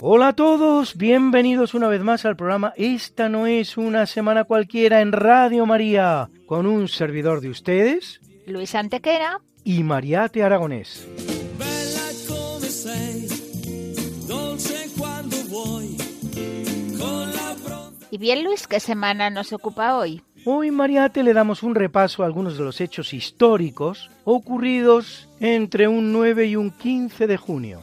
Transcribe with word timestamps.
Hola 0.00 0.28
a 0.28 0.32
todos, 0.34 0.96
bienvenidos 0.96 1.74
una 1.74 1.88
vez 1.88 2.02
más 2.02 2.24
al 2.24 2.36
programa 2.36 2.72
Esta 2.76 3.28
no 3.28 3.46
es 3.46 3.76
una 3.76 4.06
semana 4.06 4.44
cualquiera 4.44 5.00
en 5.00 5.12
Radio 5.12 5.66
María, 5.66 6.30
con 6.46 6.66
un 6.66 6.88
servidor 6.88 7.40
de 7.40 7.50
ustedes 7.50 8.20
Luis 8.46 8.74
Antequera. 8.74 9.40
y 9.64 9.82
Mariate 9.82 10.42
Aragonés. 10.42 11.06
Y 18.10 18.18
bien, 18.18 18.42
Luis, 18.44 18.66
¿qué 18.66 18.80
semana 18.80 19.28
nos 19.30 19.52
ocupa 19.52 19.96
hoy? 19.96 20.22
Hoy 20.44 20.70
Mariate 20.70 21.22
le 21.22 21.34
damos 21.34 21.62
un 21.62 21.74
repaso 21.74 22.22
a 22.22 22.26
algunos 22.26 22.56
de 22.56 22.64
los 22.64 22.80
hechos 22.80 23.12
históricos 23.12 24.10
ocurridos 24.24 25.28
entre 25.40 25.88
un 25.88 26.12
9 26.12 26.46
y 26.46 26.56
un 26.56 26.70
15 26.70 27.26
de 27.26 27.36
junio. 27.36 27.82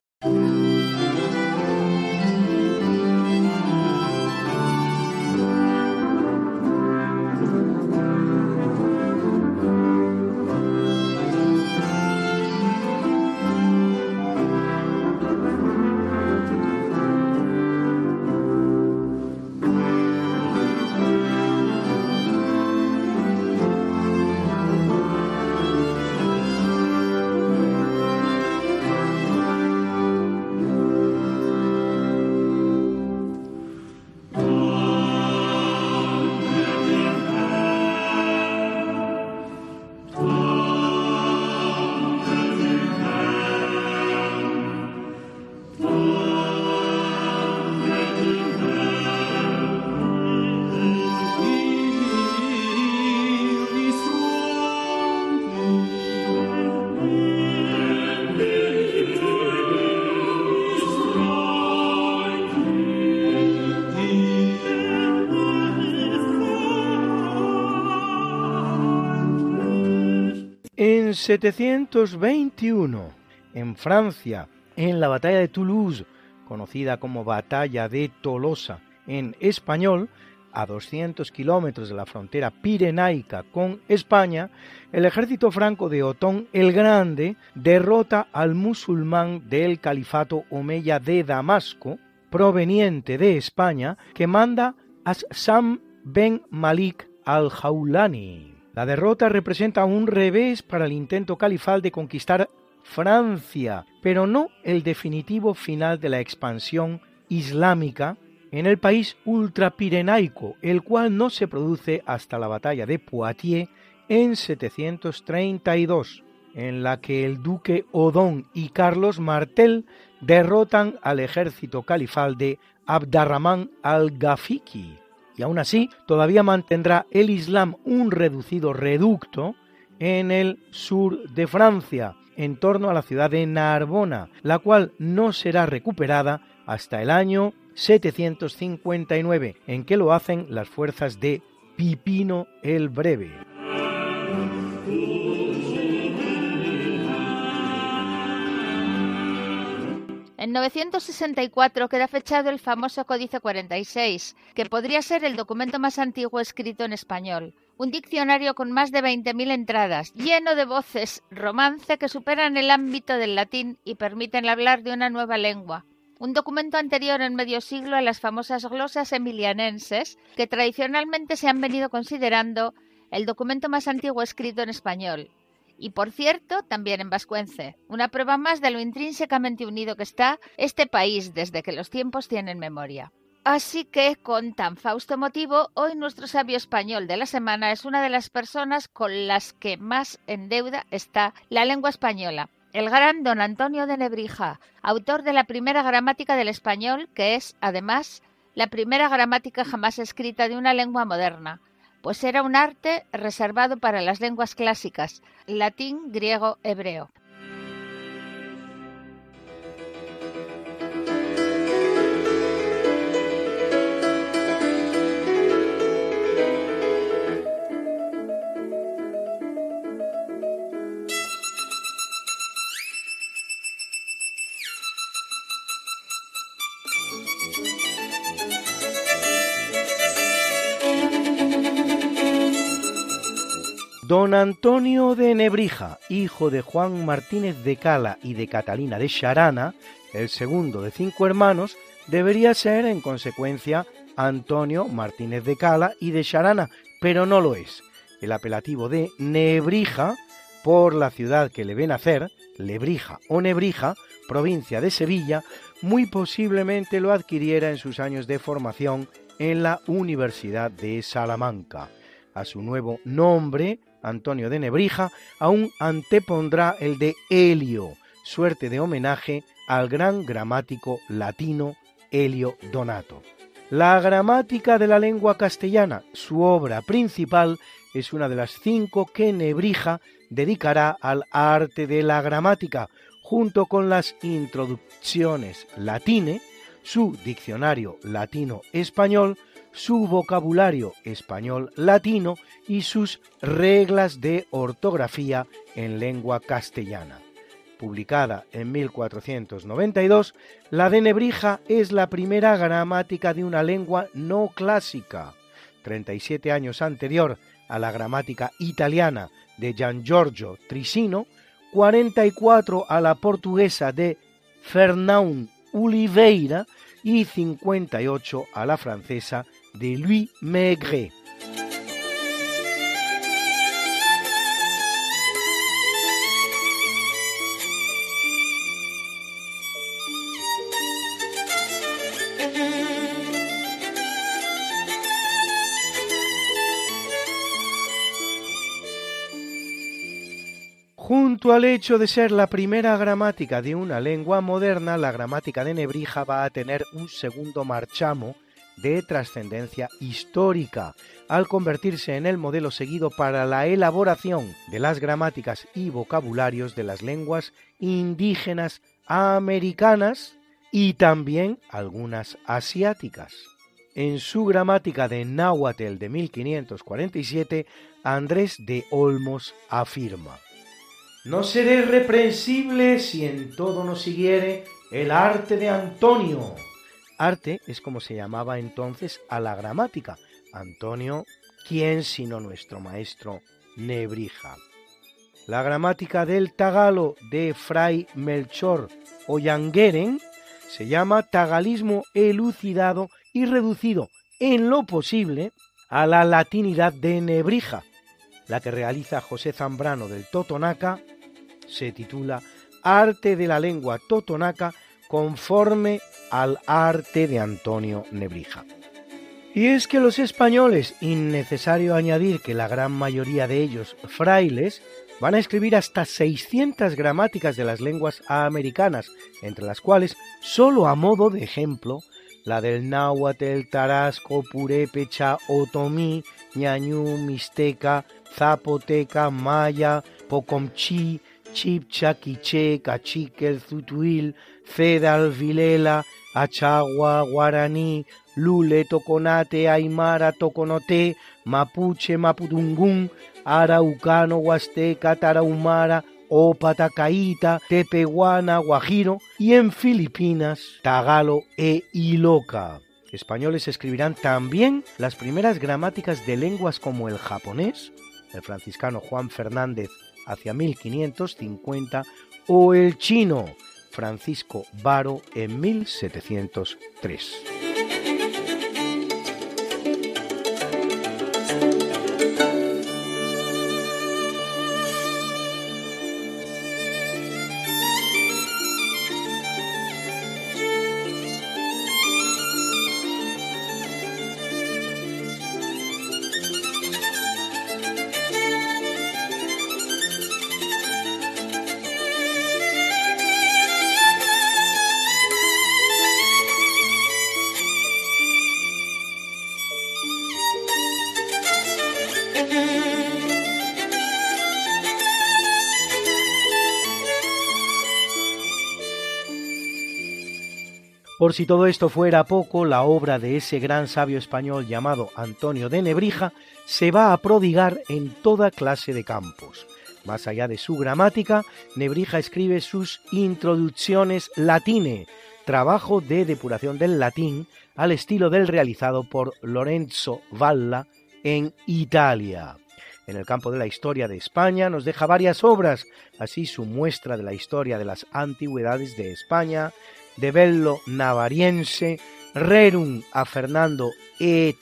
En 71.11 71.15
721, 71.15 73.09
en 73.53 73.75
Francia, 73.75 74.47
en 74.77 75.01
la 75.01 75.09
batalla 75.09 75.39
de 75.39 75.49
Toulouse, 75.49 76.05
conocida 76.47 77.01
como 77.01 77.25
Batalla 77.25 77.89
de 77.89 78.09
Tolosa 78.21 78.79
en 79.07 79.35
español, 79.41 80.07
a 80.53 80.65
200 80.65 81.29
kilómetros 81.33 81.89
de 81.89 81.95
la 81.95 82.05
frontera 82.05 82.49
pirenaica 82.49 83.43
con 83.43 83.81
España, 83.89 84.51
el 84.93 85.03
ejército 85.03 85.51
franco 85.51 85.89
de 85.89 86.01
Otón 86.01 86.47
el 86.53 86.71
Grande 86.71 87.35
derrota 87.55 88.29
al 88.31 88.55
musulmán 88.55 89.49
del 89.49 89.81
califato 89.81 90.45
omeya 90.49 90.99
de 90.99 91.25
Damasco, 91.25 91.99
proveniente 92.29 93.17
de 93.17 93.35
España, 93.35 93.97
que 94.13 94.27
manda 94.27 94.75
a 95.03 95.13
Sam 95.13 95.81
ben 96.05 96.43
Malik 96.49 97.09
al-Jaulani. 97.25 98.50
La 98.73 98.85
derrota 98.85 99.27
representa 99.27 99.83
un 99.83 100.07
revés 100.07 100.63
para 100.63 100.85
el 100.85 100.93
intento 100.93 101.37
califal 101.37 101.81
de 101.81 101.91
conquistar 101.91 102.49
Francia, 102.83 103.85
pero 104.01 104.27
no 104.27 104.47
el 104.63 104.83
definitivo 104.83 105.53
final 105.53 105.99
de 105.99 106.09
la 106.09 106.19
expansión 106.19 107.01
islámica 107.27 108.17
en 108.51 108.65
el 108.65 108.77
país 108.77 109.17
ultrapirenaico, 109.25 110.55
el 110.61 110.83
cual 110.83 111.15
no 111.15 111.29
se 111.29 111.47
produce 111.47 112.01
hasta 112.05 112.39
la 112.39 112.47
batalla 112.47 112.85
de 112.85 112.99
Poitiers 112.99 113.69
en 114.09 114.35
732, 114.35 116.23
en 116.53 116.83
la 116.83 116.99
que 116.99 117.25
el 117.25 117.41
duque 117.41 117.85
Odón 117.91 118.47
y 118.53 118.69
Carlos 118.69 119.19
Martel 119.19 119.85
derrotan 120.19 120.97
al 121.01 121.19
ejército 121.19 121.83
califal 121.83 122.37
de 122.37 122.59
Abdarrahman 122.85 123.71
al-Gafiki. 123.83 125.00
Y 125.41 125.43
aún 125.43 125.57
así, 125.57 125.89
todavía 126.05 126.43
mantendrá 126.43 127.07
el 127.09 127.31
Islam 127.31 127.77
un 127.83 128.11
reducido 128.11 128.73
reducto 128.73 129.55
en 129.97 130.29
el 130.29 130.59
sur 130.69 131.27
de 131.31 131.47
Francia, 131.47 132.15
en 132.37 132.57
torno 132.57 132.91
a 132.91 132.93
la 132.93 133.01
ciudad 133.01 133.31
de 133.31 133.47
Narbona, 133.47 134.29
la 134.43 134.59
cual 134.59 134.91
no 134.99 135.33
será 135.33 135.65
recuperada 135.65 136.41
hasta 136.67 137.01
el 137.01 137.09
año 137.09 137.53
759, 137.73 139.55
en 139.65 139.83
que 139.83 139.97
lo 139.97 140.13
hacen 140.13 140.45
las 140.49 140.69
fuerzas 140.69 141.19
de 141.19 141.41
Pipino 141.75 142.45
el 142.61 142.89
Breve. 142.89 143.31
En 150.41 150.53
964 150.53 151.87
queda 151.87 152.07
fechado 152.07 152.49
el 152.49 152.57
famoso 152.57 153.05
Códice 153.05 153.39
46, 153.39 154.35
que 154.55 154.65
podría 154.65 155.03
ser 155.03 155.23
el 155.23 155.35
documento 155.35 155.77
más 155.77 155.99
antiguo 155.99 156.39
escrito 156.39 156.83
en 156.83 156.93
español. 156.93 157.53
Un 157.77 157.91
diccionario 157.91 158.55
con 158.55 158.71
más 158.71 158.89
de 158.89 159.03
20.000 159.03 159.51
entradas, 159.51 160.11
lleno 160.15 160.55
de 160.55 160.65
voces 160.65 161.21
romance 161.29 161.99
que 161.99 162.09
superan 162.09 162.57
el 162.57 162.71
ámbito 162.71 163.17
del 163.17 163.35
latín 163.35 163.77
y 163.83 163.93
permiten 163.93 164.49
hablar 164.49 164.81
de 164.81 164.93
una 164.93 165.11
nueva 165.11 165.37
lengua. 165.37 165.85
Un 166.17 166.33
documento 166.33 166.79
anterior 166.79 167.21
en 167.21 167.35
medio 167.35 167.61
siglo 167.61 167.95
a 167.95 168.01
las 168.01 168.19
famosas 168.19 168.65
glosas 168.65 169.13
emilianenses, 169.13 170.17
que 170.35 170.47
tradicionalmente 170.47 171.37
se 171.37 171.49
han 171.49 171.61
venido 171.61 171.91
considerando 171.91 172.73
el 173.11 173.27
documento 173.27 173.69
más 173.69 173.87
antiguo 173.87 174.23
escrito 174.23 174.63
en 174.63 174.69
español, 174.69 175.29
y 175.81 175.89
por 175.89 176.11
cierto, 176.11 176.61
también 176.61 177.01
en 177.01 177.09
vascuence, 177.09 177.75
una 177.87 178.09
prueba 178.09 178.37
más 178.37 178.61
de 178.61 178.69
lo 178.69 178.79
intrínsecamente 178.79 179.65
unido 179.65 179.95
que 179.95 180.03
está 180.03 180.39
este 180.55 180.85
país 180.85 181.33
desde 181.33 181.63
que 181.63 181.71
los 181.71 181.89
tiempos 181.89 182.27
tienen 182.27 182.59
memoria. 182.59 183.11
Así 183.43 183.85
que, 183.85 184.15
con 184.15 184.53
tan 184.53 184.77
fausto 184.77 185.17
motivo, 185.17 185.71
hoy 185.73 185.95
nuestro 185.95 186.27
sabio 186.27 186.55
español 186.55 187.07
de 187.07 187.17
la 187.17 187.25
semana 187.25 187.71
es 187.71 187.83
una 187.83 188.03
de 188.03 188.09
las 188.09 188.29
personas 188.29 188.87
con 188.87 189.27
las 189.27 189.53
que 189.53 189.77
más 189.77 190.19
en 190.27 190.49
deuda 190.49 190.85
está 190.91 191.33
la 191.49 191.65
lengua 191.65 191.89
española. 191.89 192.49
El 192.73 192.91
gran 192.91 193.23
don 193.23 193.41
Antonio 193.41 193.87
de 193.87 193.97
Nebrija, 193.97 194.59
autor 194.83 195.23
de 195.23 195.33
la 195.33 195.45
primera 195.45 195.81
gramática 195.81 196.35
del 196.35 196.49
español, 196.49 197.09
que 197.15 197.33
es, 197.33 197.55
además, 197.59 198.21
la 198.53 198.67
primera 198.67 199.09
gramática 199.09 199.65
jamás 199.65 199.97
escrita 199.97 200.47
de 200.47 200.57
una 200.57 200.75
lengua 200.75 201.05
moderna, 201.05 201.59
pues 202.01 202.23
era 202.23 202.41
un 202.41 202.55
arte 202.55 203.05
reservado 203.11 203.77
para 203.77 204.01
las 204.01 204.19
lenguas 204.19 204.55
clásicas, 204.55 205.21
latín, 205.45 206.11
griego, 206.11 206.57
hebreo. 206.63 207.09
Don 234.21 234.35
Antonio 234.35 235.15
de 235.15 235.33
Nebrija, 235.33 235.97
hijo 236.07 236.51
de 236.51 236.61
Juan 236.61 237.07
Martínez 237.07 237.63
de 237.63 237.75
Cala 237.75 238.19
y 238.21 238.35
de 238.35 238.47
Catalina 238.47 238.99
de 238.99 239.09
Charana, 239.09 239.73
el 240.13 240.29
segundo 240.29 240.83
de 240.83 240.91
cinco 240.91 241.25
hermanos, 241.25 241.75
debería 242.05 242.53
ser 242.53 242.85
en 242.85 243.01
consecuencia 243.01 243.87
Antonio 244.15 244.87
Martínez 244.87 245.43
de 245.43 245.57
Cala 245.57 245.93
y 245.99 246.11
de 246.11 246.23
Charana, 246.23 246.69
pero 246.99 247.25
no 247.25 247.41
lo 247.41 247.55
es. 247.55 247.81
El 248.21 248.31
apelativo 248.31 248.89
de 248.89 249.09
Nebrija, 249.17 250.15
por 250.63 250.93
la 250.93 251.09
ciudad 251.09 251.49
que 251.49 251.65
le 251.65 251.73
ve 251.73 251.87
nacer, 251.87 252.29
Lebrija 252.59 253.17
o 253.27 253.41
Nebrija, 253.41 253.95
provincia 254.27 254.81
de 254.81 254.91
Sevilla, 254.91 255.41
muy 255.81 256.05
posiblemente 256.05 256.99
lo 256.99 257.11
adquiriera 257.11 257.71
en 257.71 257.77
sus 257.77 257.99
años 257.99 258.27
de 258.27 258.37
formación 258.37 259.09
en 259.39 259.63
la 259.63 259.81
Universidad 259.87 260.69
de 260.69 261.01
Salamanca. 261.01 261.89
A 262.35 262.45
su 262.45 262.61
nuevo 262.61 262.99
nombre, 263.03 263.79
Antonio 264.01 264.49
de 264.49 264.59
Nebrija, 264.59 265.11
aún 265.39 265.71
antepondrá 265.79 266.75
el 266.79 266.97
de 266.97 267.15
Helio, 267.29 267.93
suerte 268.23 268.69
de 268.69 268.79
homenaje 268.79 269.43
al 269.67 269.89
gran 269.89 270.25
gramático 270.25 270.99
latino 271.07 271.75
Helio 272.11 272.57
Donato. 272.71 273.21
La 273.69 273.99
gramática 274.01 274.77
de 274.77 274.87
la 274.87 274.99
lengua 274.99 275.37
castellana, 275.37 276.03
su 276.13 276.41
obra 276.41 276.81
principal, 276.81 277.57
es 277.93 278.11
una 278.11 278.27
de 278.27 278.35
las 278.35 278.51
cinco 278.61 279.05
que 279.05 279.31
Nebrija 279.31 280.01
dedicará 280.29 280.97
al 280.99 281.25
arte 281.31 281.87
de 281.87 282.03
la 282.03 282.21
gramática, 282.21 282.89
junto 283.21 283.65
con 283.67 283.89
las 283.89 284.15
introducciones 284.23 285.67
latine, 285.77 286.41
su 286.83 287.17
diccionario 287.23 287.97
latino-español, 288.03 289.37
su 289.73 290.07
vocabulario 290.07 290.93
español-latino 291.03 292.35
y 292.67 292.81
sus 292.81 293.19
reglas 293.41 294.21
de 294.21 294.47
ortografía 294.51 295.47
en 295.75 295.99
lengua 295.99 296.39
castellana. 296.39 297.19
Publicada 297.79 298.45
en 298.51 298.71
1492, 298.71 300.35
la 300.69 300.89
de 300.89 301.01
Nebrija 301.01 301.61
es 301.67 301.91
la 301.91 302.07
primera 302.07 302.55
gramática 302.55 303.33
de 303.33 303.43
una 303.43 303.63
lengua 303.63 304.07
no 304.13 304.51
clásica, 304.53 305.33
37 305.81 306.51
años 306.51 306.81
anterior 306.81 307.37
a 307.67 307.79
la 307.79 307.91
gramática 307.91 308.51
italiana 308.59 309.29
de 309.57 309.73
Gian 309.73 310.03
Giorgio 310.03 310.57
Trisino, 310.67 311.25
44 311.71 312.85
a 312.87 313.01
la 313.01 313.15
portuguesa 313.15 313.91
de 313.91 314.17
Fernão 314.61 315.47
Oliveira 315.73 316.65
y 317.03 317.25
58 317.25 318.45
a 318.53 318.65
la 318.65 318.77
francesa 318.77 319.45
de 319.73 319.97
Louis 319.97 320.29
Maigret. 320.41 321.11
Junto 340.95 341.51
al 341.51 341.65
hecho 341.65 341.97
de 341.97 342.07
ser 342.07 342.31
la 342.31 342.47
primera 342.47 342.95
gramática 342.95 343.61
de 343.61 343.75
una 343.75 343.99
lengua 343.99 344.39
moderna, 344.39 344.95
la 344.97 345.11
gramática 345.11 345.65
de 345.65 345.73
Nebrija 345.73 346.23
va 346.23 346.45
a 346.45 346.49
tener 346.49 346.85
un 346.93 347.09
segundo 347.09 347.65
marchamo 347.65 348.35
de 348.81 349.01
trascendencia 349.01 349.89
histórica, 349.99 350.95
al 351.27 351.47
convertirse 351.47 352.15
en 352.15 352.25
el 352.25 352.37
modelo 352.37 352.71
seguido 352.71 353.09
para 353.09 353.45
la 353.45 353.67
elaboración 353.67 354.53
de 354.69 354.79
las 354.79 354.99
gramáticas 354.99 355.67
y 355.73 355.89
vocabularios 355.89 356.75
de 356.75 356.83
las 356.83 357.01
lenguas 357.01 357.53
indígenas 357.79 358.81
americanas 359.05 360.37
y 360.71 360.93
también 360.93 361.59
algunas 361.69 362.37
asiáticas. 362.45 363.33
En 363.93 364.19
su 364.19 364.45
gramática 364.45 365.07
de 365.07 365.25
Náhuatl 365.25 365.97
de 365.97 366.09
1547, 366.09 367.65
Andrés 368.03 368.55
de 368.59 368.85
Olmos 368.89 369.53
afirma 369.69 370.39
no 371.23 371.43
seré 371.43 371.83
reprensible 371.83 372.99
si 372.99 373.25
en 373.25 373.55
todo 373.55 373.83
nos 373.83 374.01
siguiere 374.01 374.63
el 374.91 375.11
arte 375.11 375.55
de 375.55 375.69
Antonio. 375.69 376.55
Arte 377.21 377.61
es 377.67 377.81
como 377.81 377.99
se 377.99 378.15
llamaba 378.15 378.57
entonces 378.57 379.21
a 379.29 379.39
la 379.39 379.53
gramática. 379.53 380.17
Antonio, 380.53 381.23
¿quién 381.67 382.03
sino 382.03 382.39
nuestro 382.39 382.79
maestro 382.79 383.41
Nebrija? 383.77 384.55
La 385.45 385.61
gramática 385.61 386.25
del 386.25 386.55
tagalo 386.55 387.15
de 387.29 387.53
Fray 387.53 388.07
Melchor 388.15 388.87
Oyangueren 389.27 390.19
se 390.67 390.87
llama 390.87 391.21
tagalismo 391.21 392.05
elucidado 392.15 393.11
y 393.33 393.45
reducido 393.45 394.09
en 394.39 394.71
lo 394.71 394.81
posible 394.87 395.51
a 395.89 396.07
la 396.07 396.23
latinidad 396.23 396.91
de 396.91 397.21
Nebrija, 397.21 397.83
la 398.47 398.61
que 398.61 398.71
realiza 398.71 399.21
José 399.21 399.53
Zambrano 399.53 400.07
del 400.07 400.25
Totonaca, 400.25 400.99
se 401.67 401.91
titula 401.91 402.41
Arte 402.81 403.35
de 403.35 403.47
la 403.47 403.59
lengua 403.59 403.99
totonaca 404.09 404.73
conforme 405.11 405.99
al 406.29 406.59
arte 406.65 407.27
de 407.27 407.37
Antonio 407.37 408.05
Nebrija. 408.11 408.63
Y 409.53 409.67
es 409.67 409.85
que 409.89 409.99
los 409.99 410.19
españoles, 410.19 410.95
innecesario 411.01 411.95
añadir 411.95 412.39
que 412.39 412.53
la 412.53 412.69
gran 412.69 412.93
mayoría 412.93 413.45
de 413.45 413.61
ellos 413.61 413.97
frailes, 414.07 414.81
van 415.19 415.35
a 415.35 415.39
escribir 415.39 415.75
hasta 415.75 416.05
600 416.05 416.95
gramáticas 416.95 417.57
de 417.57 417.65
las 417.65 417.81
lenguas 417.81 418.23
americanas, 418.27 419.11
entre 419.41 419.65
las 419.65 419.81
cuales, 419.81 420.15
solo 420.41 420.87
a 420.87 420.95
modo 420.95 421.29
de 421.29 421.43
ejemplo, 421.43 421.99
la 422.45 422.61
del 422.61 422.89
náhuatl, 422.89 423.67
tarasco, 423.69 424.43
purépecha, 424.49 425.37
otomí, 425.49 426.23
ñañú, 426.55 427.17
mixteca, 427.17 428.05
zapoteca, 428.33 429.29
maya, 429.29 430.01
pocomchi, 430.29 431.19
chipcha, 431.51 432.13
quiché, 432.13 432.81
cedal, 434.65 435.31
vilela, 435.31 436.05
achagua, 436.33 437.23
guaraní, 437.23 438.05
lule, 438.35 438.85
toconate, 438.85 439.69
aymara, 439.69 440.31
toconoté, 440.31 441.15
mapuche, 441.45 442.17
mapudungún, 442.17 443.09
araucano, 443.45 444.37
huasteca, 444.37 445.15
tarahumara, 445.15 446.03
Opata, 446.33 446.89
Caíta, 446.89 447.59
Tepehuana, 447.67 448.59
Guajiro 448.59 449.17
y 449.37 449.53
en 449.53 449.69
Filipinas, 449.69 450.61
Tagalo 450.81 451.43
e 451.57 451.83
Iloca. 451.91 452.79
Españoles 453.11 453.67
escribirán 453.67 454.15
también 454.15 454.85
las 454.97 455.17
primeras 455.17 455.59
gramáticas 455.59 456.25
de 456.25 456.37
lenguas 456.37 456.79
como 456.79 457.09
el 457.09 457.17
japonés, 457.17 457.91
el 458.33 458.41
franciscano 458.41 459.01
Juan 459.01 459.29
Fernández 459.29 459.89
hacia 460.25 460.53
1550 460.53 462.03
o 462.47 462.73
el 462.73 462.97
chino 462.97 463.47
Francisco 463.91 464.65
Varo 464.81 465.21
en 465.35 465.59
1703. 465.59 467.70
Si 511.31 511.45
todo 511.45 511.65
esto 511.65 511.87
fuera 511.87 512.25
poco, 512.25 512.65
la 512.65 512.81
obra 512.81 513.17
de 513.17 513.37
ese 513.37 513.59
gran 513.59 513.87
sabio 513.87 514.17
español 514.17 514.67
llamado 514.67 515.11
Antonio 515.15 515.69
de 515.69 515.81
Nebrija 515.81 516.33
se 516.65 516.91
va 516.91 517.13
a 517.13 517.17
prodigar 517.17 517.79
en 517.87 518.09
toda 518.09 518.51
clase 518.51 518.93
de 518.93 519.05
campos. 519.05 519.65
Más 520.03 520.27
allá 520.27 520.49
de 520.49 520.57
su 520.57 520.75
gramática, 520.75 521.43
Nebrija 521.77 522.19
escribe 522.19 522.59
sus 522.59 523.01
introducciones 523.13 524.29
latine, 524.35 525.07
trabajo 525.45 526.01
de 526.01 526.25
depuración 526.25 526.77
del 526.77 526.99
latín 526.99 527.47
al 527.75 527.93
estilo 527.93 528.29
del 528.29 528.47
realizado 528.47 529.03
por 529.03 529.33
Lorenzo 529.41 530.21
Valla 530.31 530.85
en 531.23 531.53
Italia. 531.65 532.57
En 533.07 533.15
el 533.15 533.25
campo 533.25 533.51
de 533.51 533.57
la 533.57 533.67
historia 533.67 534.09
de 534.09 534.17
España 534.17 534.69
nos 534.69 534.83
deja 534.83 535.05
varias 535.05 535.45
obras, 535.45 535.85
así 536.19 536.45
su 536.45 536.65
muestra 536.65 537.15
de 537.15 537.23
la 537.23 537.33
historia 537.33 537.77
de 537.77 537.85
las 537.85 538.05
antigüedades 538.11 538.97
de 538.97 539.11
España, 539.11 539.71
de 540.17 540.31
Bello 540.31 540.81
Navariense, 540.87 541.99
Rerum 542.33 543.01
a 543.11 543.25
Fernando 543.25 543.91
et 544.19 544.57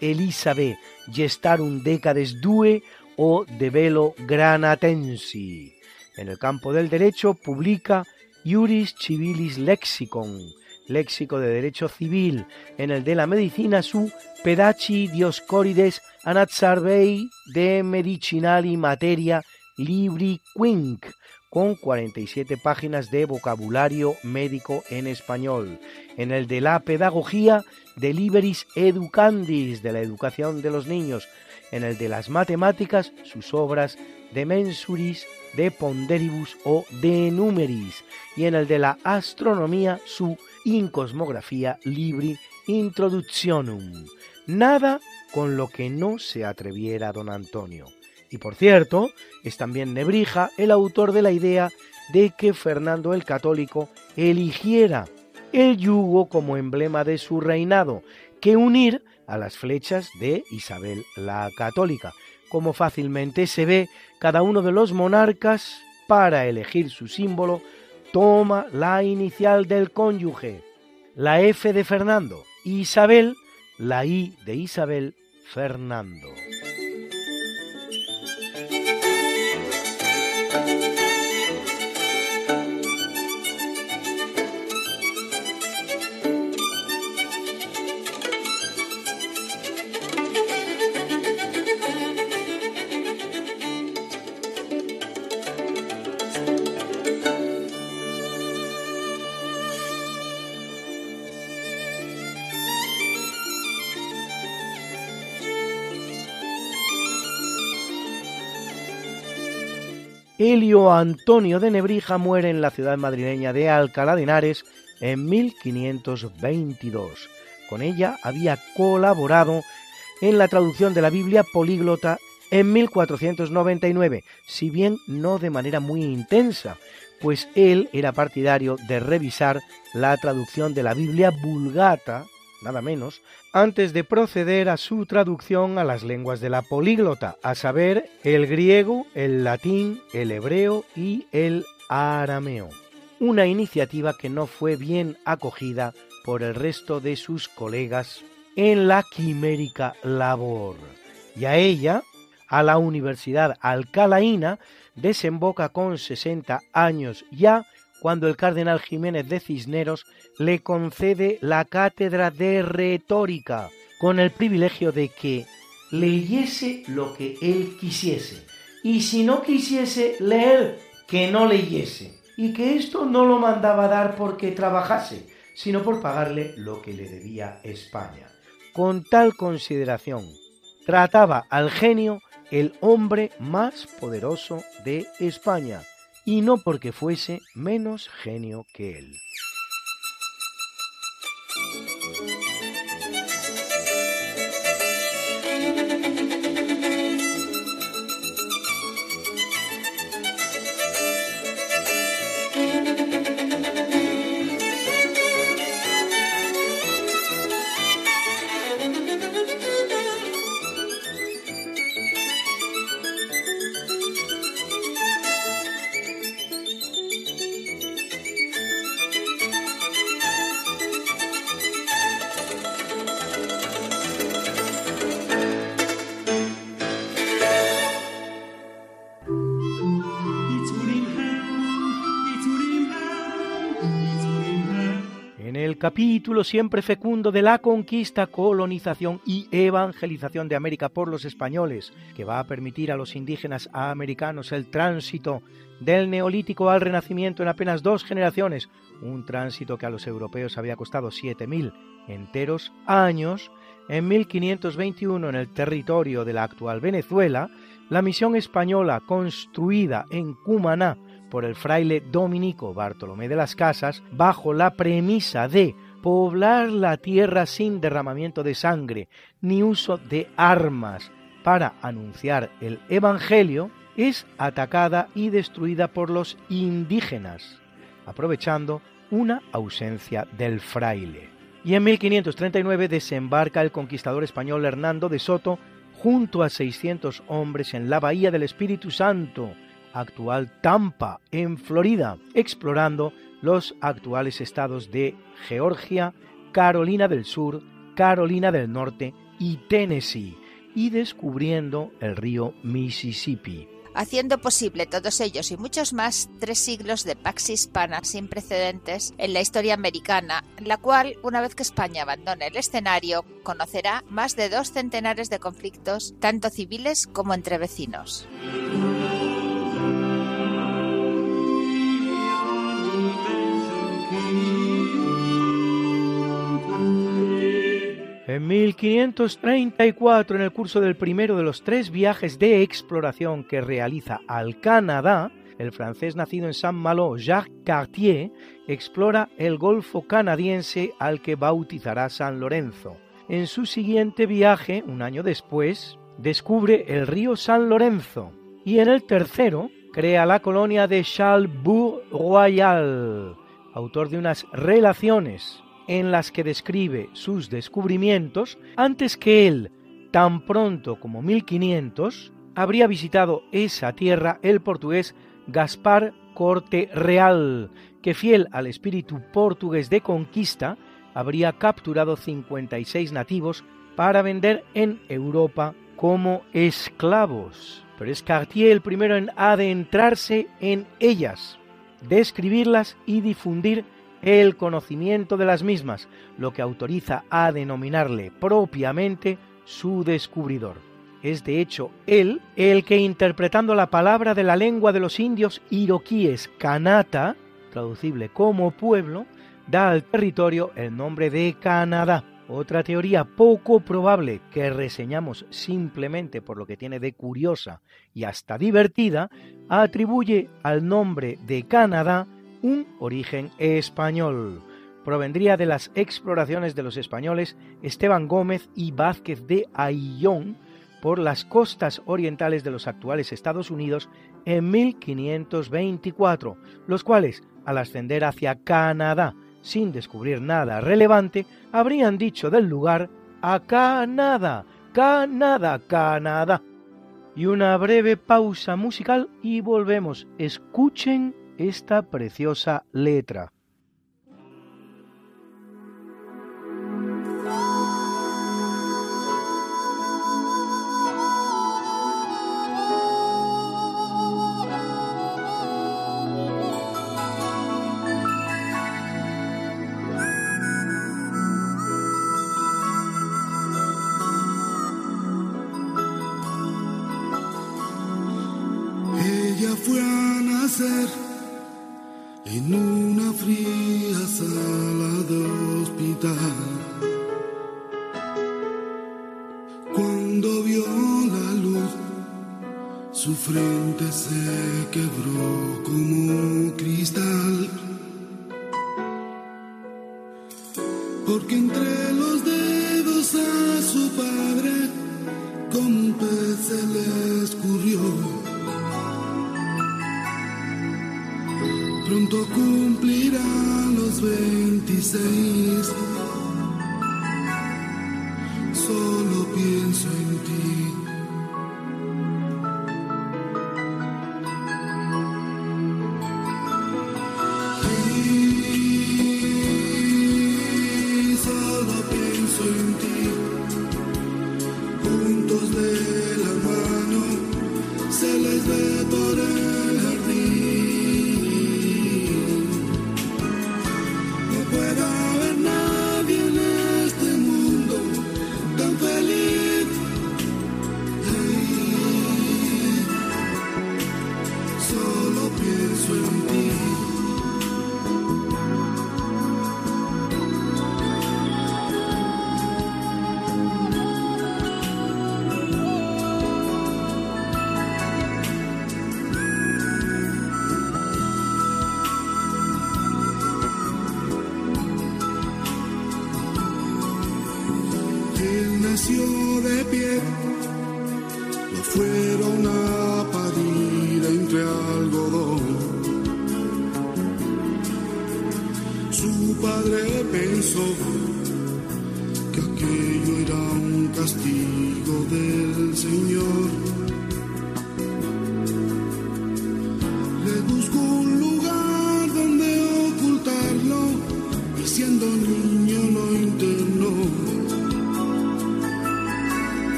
Elizabeth 0.00 0.78
Gestarum 1.12 1.82
Decades 1.82 2.40
Due 2.40 2.82
o 3.16 3.44
de 3.44 3.70
Velo 3.70 4.14
Granatensi. 4.26 5.74
En 6.16 6.28
el 6.28 6.38
campo 6.38 6.72
del 6.72 6.88
derecho 6.88 7.34
publica 7.34 8.04
Iuris 8.44 8.94
Civilis 8.98 9.58
Lexicon, 9.58 10.38
léxico 10.88 11.38
de 11.38 11.48
derecho 11.48 11.88
civil, 11.88 12.46
en 12.76 12.90
el 12.90 13.04
de 13.04 13.14
la 13.14 13.26
medicina 13.26 13.82
su 13.82 14.10
Pedaci 14.42 15.08
Dioscorides 15.08 16.02
Anatsarvei 16.24 17.28
de 17.46 17.82
Medicinali 17.82 18.76
Materia 18.76 19.42
Libri 19.76 20.40
Quinc, 20.54 21.06
con 21.52 21.74
47 21.74 22.56
páginas 22.56 23.10
de 23.10 23.26
vocabulario 23.26 24.16
médico 24.22 24.82
en 24.88 25.06
español. 25.06 25.78
En 26.16 26.30
el 26.30 26.46
de 26.46 26.62
la 26.62 26.80
pedagogía 26.80 27.62
de 27.94 28.14
Liberis 28.14 28.66
Educandis, 28.74 29.82
de 29.82 29.92
la 29.92 30.00
educación 30.00 30.62
de 30.62 30.70
los 30.70 30.86
niños. 30.86 31.28
En 31.70 31.84
el 31.84 31.98
de 31.98 32.08
las 32.08 32.30
matemáticas, 32.30 33.12
sus 33.24 33.52
obras 33.52 33.98
de 34.32 34.46
Mensuris, 34.46 35.26
de 35.54 35.70
Ponderibus 35.70 36.56
o 36.64 36.86
de 37.02 37.30
Numeris. 37.30 38.02
Y 38.34 38.46
en 38.46 38.54
el 38.54 38.66
de 38.66 38.78
la 38.78 38.96
astronomía, 39.04 40.00
su 40.06 40.38
Incosmografía 40.64 41.78
Libri 41.84 42.38
Introductionum. 42.66 44.06
Nada 44.46 45.00
con 45.34 45.58
lo 45.58 45.68
que 45.68 45.90
no 45.90 46.18
se 46.18 46.46
atreviera 46.46 47.12
don 47.12 47.28
Antonio. 47.28 47.88
Y 48.32 48.38
por 48.38 48.54
cierto, 48.54 49.10
es 49.44 49.58
también 49.58 49.92
Nebrija 49.92 50.50
el 50.56 50.70
autor 50.70 51.12
de 51.12 51.20
la 51.20 51.32
idea 51.32 51.70
de 52.14 52.32
que 52.36 52.54
Fernando 52.54 53.12
el 53.12 53.24
Católico 53.24 53.90
eligiera 54.16 55.04
el 55.52 55.76
yugo 55.76 56.30
como 56.30 56.56
emblema 56.56 57.04
de 57.04 57.18
su 57.18 57.42
reinado, 57.42 58.02
que 58.40 58.56
unir 58.56 59.04
a 59.26 59.36
las 59.36 59.58
flechas 59.58 60.08
de 60.18 60.44
Isabel 60.50 61.04
la 61.14 61.50
Católica. 61.56 62.14
Como 62.48 62.72
fácilmente 62.72 63.46
se 63.46 63.66
ve, 63.66 63.88
cada 64.18 64.40
uno 64.40 64.62
de 64.62 64.72
los 64.72 64.94
monarcas, 64.94 65.82
para 66.08 66.46
elegir 66.46 66.88
su 66.88 67.08
símbolo, 67.08 67.60
toma 68.12 68.66
la 68.72 69.02
inicial 69.02 69.66
del 69.66 69.90
cónyuge, 69.90 70.62
la 71.14 71.42
F 71.42 71.74
de 71.74 71.84
Fernando, 71.84 72.44
Isabel, 72.64 73.34
la 73.76 74.06
I 74.06 74.34
de 74.46 74.56
Isabel, 74.56 75.14
Fernando. 75.52 76.28
Helio 110.42 110.92
Antonio 110.92 111.60
de 111.60 111.70
Nebrija 111.70 112.18
muere 112.18 112.50
en 112.50 112.60
la 112.60 112.72
ciudad 112.72 112.98
madrileña 112.98 113.52
de 113.52 113.68
Alcalá 113.68 114.16
de 114.16 114.24
Henares 114.24 114.64
en 115.00 115.28
1522. 115.28 117.30
Con 117.68 117.80
ella 117.80 118.18
había 118.24 118.58
colaborado 118.76 119.62
en 120.20 120.38
la 120.38 120.48
traducción 120.48 120.94
de 120.94 121.02
la 121.02 121.10
Biblia 121.10 121.44
políglota 121.44 122.18
en 122.50 122.72
1499, 122.72 124.24
si 124.44 124.68
bien 124.68 124.98
no 125.06 125.38
de 125.38 125.50
manera 125.50 125.78
muy 125.78 126.02
intensa, 126.02 126.76
pues 127.20 127.48
él 127.54 127.88
era 127.92 128.10
partidario 128.10 128.76
de 128.88 128.98
revisar 128.98 129.60
la 129.94 130.16
traducción 130.16 130.74
de 130.74 130.82
la 130.82 130.94
Biblia 130.94 131.30
vulgata 131.30 132.24
nada 132.62 132.82
menos, 132.82 133.22
antes 133.52 133.92
de 133.92 134.04
proceder 134.04 134.68
a 134.68 134.76
su 134.76 135.06
traducción 135.06 135.78
a 135.78 135.84
las 135.84 136.02
lenguas 136.02 136.40
de 136.40 136.50
la 136.50 136.62
políglota, 136.62 137.36
a 137.42 137.54
saber, 137.54 138.08
el 138.24 138.46
griego, 138.46 139.06
el 139.14 139.44
latín, 139.44 140.00
el 140.12 140.30
hebreo 140.30 140.84
y 140.96 141.26
el 141.32 141.64
arameo. 141.88 142.68
Una 143.20 143.46
iniciativa 143.46 144.16
que 144.16 144.28
no 144.28 144.46
fue 144.46 144.76
bien 144.76 145.16
acogida 145.24 145.94
por 146.24 146.42
el 146.42 146.54
resto 146.54 147.00
de 147.00 147.16
sus 147.16 147.48
colegas 147.48 148.24
en 148.56 148.88
la 148.88 149.02
quimérica 149.02 149.94
labor. 150.02 150.76
Y 151.36 151.44
a 151.46 151.56
ella, 151.56 152.02
a 152.48 152.62
la 152.62 152.78
Universidad 152.78 153.56
Alcalaína, 153.60 154.58
desemboca 154.94 155.70
con 155.70 155.98
60 155.98 156.60
años 156.72 157.24
ya 157.30 157.64
cuando 158.02 158.26
el 158.26 158.36
cardenal 158.36 158.80
Jiménez 158.80 159.28
de 159.28 159.38
Cisneros 159.38 160.06
le 160.36 160.58
concede 160.58 161.38
la 161.40 161.64
cátedra 161.64 162.32
de 162.32 162.60
retórica, 162.62 163.70
con 164.00 164.18
el 164.18 164.32
privilegio 164.32 164.90
de 164.90 165.08
que 165.08 165.46
leyese 165.92 166.82
lo 166.88 167.14
que 167.14 167.36
él 167.40 167.76
quisiese, 167.78 168.44
y 168.82 169.02
si 169.02 169.22
no 169.22 169.42
quisiese 169.42 170.16
leer, 170.18 170.80
que 171.06 171.30
no 171.30 171.46
leyese, 171.46 172.18
y 172.36 172.52
que 172.52 172.74
esto 172.76 173.04
no 173.04 173.24
lo 173.24 173.38
mandaba 173.38 173.86
dar 173.86 174.16
porque 174.16 174.50
trabajase, 174.50 175.24
sino 175.54 175.84
por 175.84 176.02
pagarle 176.02 176.54
lo 176.56 176.82
que 176.82 176.94
le 176.94 177.08
debía 177.08 177.60
España. 177.62 178.26
Con 178.72 179.04
tal 179.04 179.36
consideración, 179.36 180.26
trataba 180.86 181.44
al 181.50 181.70
genio 181.70 182.20
el 182.50 182.74
hombre 182.80 183.30
más 183.38 183.86
poderoso 184.00 184.64
de 184.84 185.06
España, 185.20 185.82
y 186.24 186.40
no 186.40 186.58
porque 186.58 186.92
fuese 186.92 187.40
menos 187.54 188.08
genio 188.08 188.66
que 188.72 188.98
él. 188.98 189.18
Capítulo 235.82 236.44
siempre 236.44 236.80
fecundo 236.80 237.32
de 237.32 237.42
la 237.42 237.58
conquista, 237.58 238.28
colonización 238.28 239.20
y 239.26 239.48
evangelización 239.50 240.46
de 240.46 240.54
América 240.54 240.88
por 240.88 241.08
los 241.08 241.24
españoles, 241.24 241.92
que 242.14 242.22
va 242.24 242.38
a 242.38 242.46
permitir 242.46 242.92
a 242.92 242.96
los 242.96 243.16
indígenas 243.16 243.68
americanos 243.72 244.52
el 244.52 244.70
tránsito 244.70 245.42
del 245.80 246.08
neolítico 246.08 246.70
al 246.70 246.82
renacimiento 246.82 247.42
en 247.42 247.48
apenas 247.48 247.82
dos 247.82 248.04
generaciones, 248.04 248.68
un 249.02 249.26
tránsito 249.26 249.76
que 249.76 249.86
a 249.86 249.90
los 249.90 250.06
europeos 250.06 250.56
había 250.56 250.76
costado 250.76 251.08
7.000 251.08 251.72
enteros 252.06 252.72
años, 252.86 253.50
en 253.88 254.06
1521 254.06 255.30
en 255.30 255.34
el 255.34 255.48
territorio 255.48 256.24
de 256.24 256.32
la 256.32 256.44
actual 256.44 256.80
Venezuela, 256.80 257.50
la 257.90 258.02
misión 258.02 258.36
española 258.36 259.02
construida 259.04 260.06
en 260.12 260.34
Cumaná 260.34 260.96
por 261.32 261.46
el 261.46 261.54
fraile 261.54 262.02
dominico 262.12 262.74
Bartolomé 262.74 263.26
de 263.26 263.36
las 263.36 263.56
Casas 263.56 264.02
bajo 264.12 264.52
la 264.52 264.74
premisa 264.74 265.48
de 265.48 265.74
poblar 266.02 266.68
la 266.68 266.98
tierra 266.98 267.46
sin 267.46 267.80
derramamiento 267.80 268.42
de 268.42 268.54
sangre 268.54 269.08
ni 269.40 269.62
uso 269.62 269.96
de 269.96 270.28
armas 270.36 271.10
para 271.42 271.76
anunciar 271.80 272.50
el 272.60 272.80
Evangelio, 272.90 273.70
es 273.96 274.26
atacada 274.36 275.08
y 275.14 275.30
destruida 275.30 275.88
por 275.88 276.10
los 276.10 276.36
indígenas, 276.50 277.58
aprovechando 278.04 278.82
una 279.10 279.40
ausencia 279.52 280.28
del 280.36 280.60
fraile. 280.60 281.30
Y 281.64 281.76
en 281.76 281.84
1539 281.84 282.88
desembarca 282.88 283.62
el 283.62 283.72
conquistador 283.72 284.22
español 284.22 284.66
Hernando 284.66 285.08
de 285.08 285.18
Soto 285.18 285.58
junto 285.94 286.42
a 286.42 286.50
600 286.50 287.22
hombres 287.28 287.72
en 287.72 287.88
la 287.88 288.00
Bahía 288.00 288.30
del 288.30 288.42
Espíritu 288.42 288.90
Santo, 288.90 289.54
actual 289.92 290.60
Tampa, 290.60 291.20
en 291.30 291.58
Florida, 291.58 292.18
explorando 292.34 293.12
los 293.40 293.74
actuales 293.80 294.40
estados 294.40 294.90
de 294.90 295.16
Georgia, 295.48 296.14
Carolina 296.52 297.08
del 297.08 297.24
Sur, 297.24 297.62
Carolina 297.94 298.52
del 298.52 298.72
Norte 298.72 299.14
y 299.38 299.56
Tennessee, 299.68 300.36
y 300.74 300.90
descubriendo 300.90 301.92
el 302.00 302.16
río 302.16 302.54
Mississippi 302.62 303.68
haciendo 303.94 304.38
posible 304.38 304.86
todos 304.86 305.20
ellos 305.20 305.50
y 305.50 305.56
muchos 305.56 305.92
más 305.92 306.28
tres 306.40 306.58
siglos 306.58 307.04
de 307.04 307.16
pax 307.16 307.50
hispana 307.50 308.00
sin 308.04 308.28
precedentes 308.28 309.14
en 309.18 309.32
la 309.32 309.40
historia 309.40 309.74
americana, 309.74 310.44
la 310.58 310.78
cual, 310.78 311.16
una 311.22 311.40
vez 311.40 311.54
que 311.54 311.62
España 311.62 312.02
abandone 312.02 312.46
el 312.46 312.56
escenario, 312.56 313.24
conocerá 313.42 314.04
más 314.08 314.36
de 314.36 314.48
dos 314.48 314.72
centenares 314.72 315.30
de 315.30 315.38
conflictos, 315.38 316.14
tanto 316.20 316.50
civiles 316.50 317.06
como 317.06 317.34
entre 317.34 317.58
vecinos. 317.58 318.26
En 328.32 328.46
1534, 328.46 330.36
en 330.36 330.42
el 330.42 330.52
curso 330.52 330.80
del 330.80 330.96
primero 330.96 331.36
de 331.36 331.42
los 331.42 331.64
tres 331.64 331.90
viajes 331.90 332.38
de 332.38 332.62
exploración 332.62 333.44
que 333.44 333.60
realiza 333.60 334.20
al 334.26 334.58
Canadá, 334.58 335.30
el 335.58 335.70
francés 335.70 336.16
nacido 336.16 336.46
en 336.46 336.54
Saint-Malo, 336.54 337.18
Jacques 337.18 337.52
Cartier, 337.62 338.32
explora 338.66 339.28
el 339.36 339.58
Golfo 339.58 340.06
canadiense 340.06 340.94
al 340.98 341.20
que 341.20 341.36
bautizará 341.36 342.08
San 342.08 342.40
Lorenzo. 342.40 342.96
En 343.28 343.46
su 343.46 343.66
siguiente 343.66 344.24
viaje, 344.24 344.82
un 344.86 345.02
año 345.02 345.22
después, 345.22 345.98
descubre 346.16 346.86
el 346.88 347.06
río 347.06 347.36
San 347.36 347.68
Lorenzo 347.68 348.32
y 348.64 348.78
en 348.78 348.88
el 348.88 349.04
tercero 349.04 349.68
crea 349.92 350.24
la 350.24 350.40
colonia 350.40 350.86
de 350.86 351.02
Charlebourg-Royal, 351.02 353.36
autor 353.74 354.08
de 354.08 354.16
unas 354.16 354.46
relaciones 354.52 355.61
en 355.88 356.10
las 356.10 356.30
que 356.30 356.44
describe 356.44 357.08
sus 357.12 357.50
descubrimientos 357.50 358.58
antes 358.76 359.16
que 359.16 359.46
él, 359.46 359.70
tan 360.10 360.44
pronto 360.44 361.00
como 361.00 361.22
1500, 361.22 362.32
habría 362.54 362.86
visitado 362.86 363.42
esa 363.52 363.92
tierra 363.92 364.38
el 364.42 364.60
portugués 364.60 365.14
Gaspar 365.46 366.12
Corte 366.34 366.88
Real, 366.94 367.70
que 368.02 368.14
fiel 368.14 368.48
al 368.52 368.66
espíritu 368.66 369.20
portugués 369.32 369.90
de 369.90 370.00
conquista, 370.00 370.76
habría 371.14 371.52
capturado 371.52 372.16
56 372.16 373.12
nativos 373.12 373.64
para 373.96 374.22
vender 374.22 374.64
en 374.74 375.00
Europa 375.08 375.74
como 375.96 376.42
esclavos. 376.52 377.84
Pero 377.98 378.10
es 378.10 378.22
Cartier 378.22 378.72
el 378.72 378.80
primero 378.80 379.16
en 379.16 379.30
adentrarse 379.36 380.48
en 380.60 380.86
ellas, 380.98 381.58
describirlas 382.08 382.96
y 383.06 383.20
difundir 383.20 383.84
el 384.22 384.56
conocimiento 384.56 385.36
de 385.36 385.44
las 385.44 385.62
mismas, 385.62 386.08
lo 386.38 386.52
que 386.52 386.62
autoriza 386.62 387.24
a 387.28 387.52
denominarle 387.52 388.30
propiamente 388.30 389.38
su 389.64 390.04
descubridor. 390.04 390.76
Es 391.22 391.44
de 391.44 391.60
hecho 391.60 391.90
él 392.06 392.40
el 392.56 392.84
que 392.84 392.96
interpretando 392.96 393.74
la 393.74 393.90
palabra 393.90 394.34
de 394.34 394.42
la 394.42 394.56
lengua 394.56 394.92
de 394.92 395.00
los 395.00 395.20
indios 395.20 395.62
iroquíes 395.70 396.50
Kanata, 396.58 397.36
traducible 397.70 398.28
como 398.28 398.72
pueblo, 398.72 399.26
da 399.68 399.90
al 399.90 400.02
territorio 400.02 400.72
el 400.74 400.96
nombre 400.96 401.30
de 401.30 401.56
Canadá. 401.60 402.24
Otra 402.48 402.82
teoría 402.82 403.24
poco 403.24 403.80
probable 403.80 404.40
que 404.50 404.68
reseñamos 404.68 405.46
simplemente 405.50 406.42
por 406.42 406.58
lo 406.58 406.66
que 406.66 406.76
tiene 406.76 406.98
de 406.98 407.12
curiosa 407.12 407.80
y 408.12 408.24
hasta 408.24 408.58
divertida, 408.58 409.30
atribuye 409.68 410.50
al 410.62 410.86
nombre 410.86 411.38
de 411.46 411.62
Canadá 411.62 412.26
un 412.62 412.86
origen 412.98 413.50
español. 413.58 414.62
Provendría 415.04 415.56
de 415.56 415.66
las 415.66 415.90
exploraciones 415.94 416.74
de 416.74 416.82
los 416.82 416.96
españoles 416.96 417.56
Esteban 417.82 418.28
Gómez 418.28 418.70
y 418.74 418.92
Vázquez 418.92 419.46
de 419.46 419.66
Ayllón 419.74 420.56
por 421.02 421.18
las 421.18 421.44
costas 421.44 422.00
orientales 422.06 422.62
de 422.62 422.70
los 422.70 422.86
actuales 422.86 423.32
Estados 423.32 423.70
Unidos 423.70 424.08
en 424.44 424.70
1524, 424.70 426.56
los 426.86 427.02
cuales, 427.02 427.42
al 427.64 427.78
ascender 427.78 428.24
hacia 428.24 428.54
Canadá 428.62 429.34
sin 429.60 429.92
descubrir 429.92 430.40
nada 430.40 430.80
relevante, 430.80 431.46
habrían 431.72 432.18
dicho 432.18 432.50
del 432.50 432.68
lugar 432.68 433.10
a 433.40 433.60
Canadá, 433.60 434.64
Canadá, 434.92 435.80
Canadá. 435.86 436.62
Y 437.34 437.46
una 437.46 437.76
breve 437.78 438.16
pausa 438.16 438.76
musical 438.76 439.30
y 439.42 439.60
volvemos. 439.60 440.26
Escuchen 440.36 441.34
esta 441.58 442.02
preciosa 442.02 442.84
letra. 442.92 443.52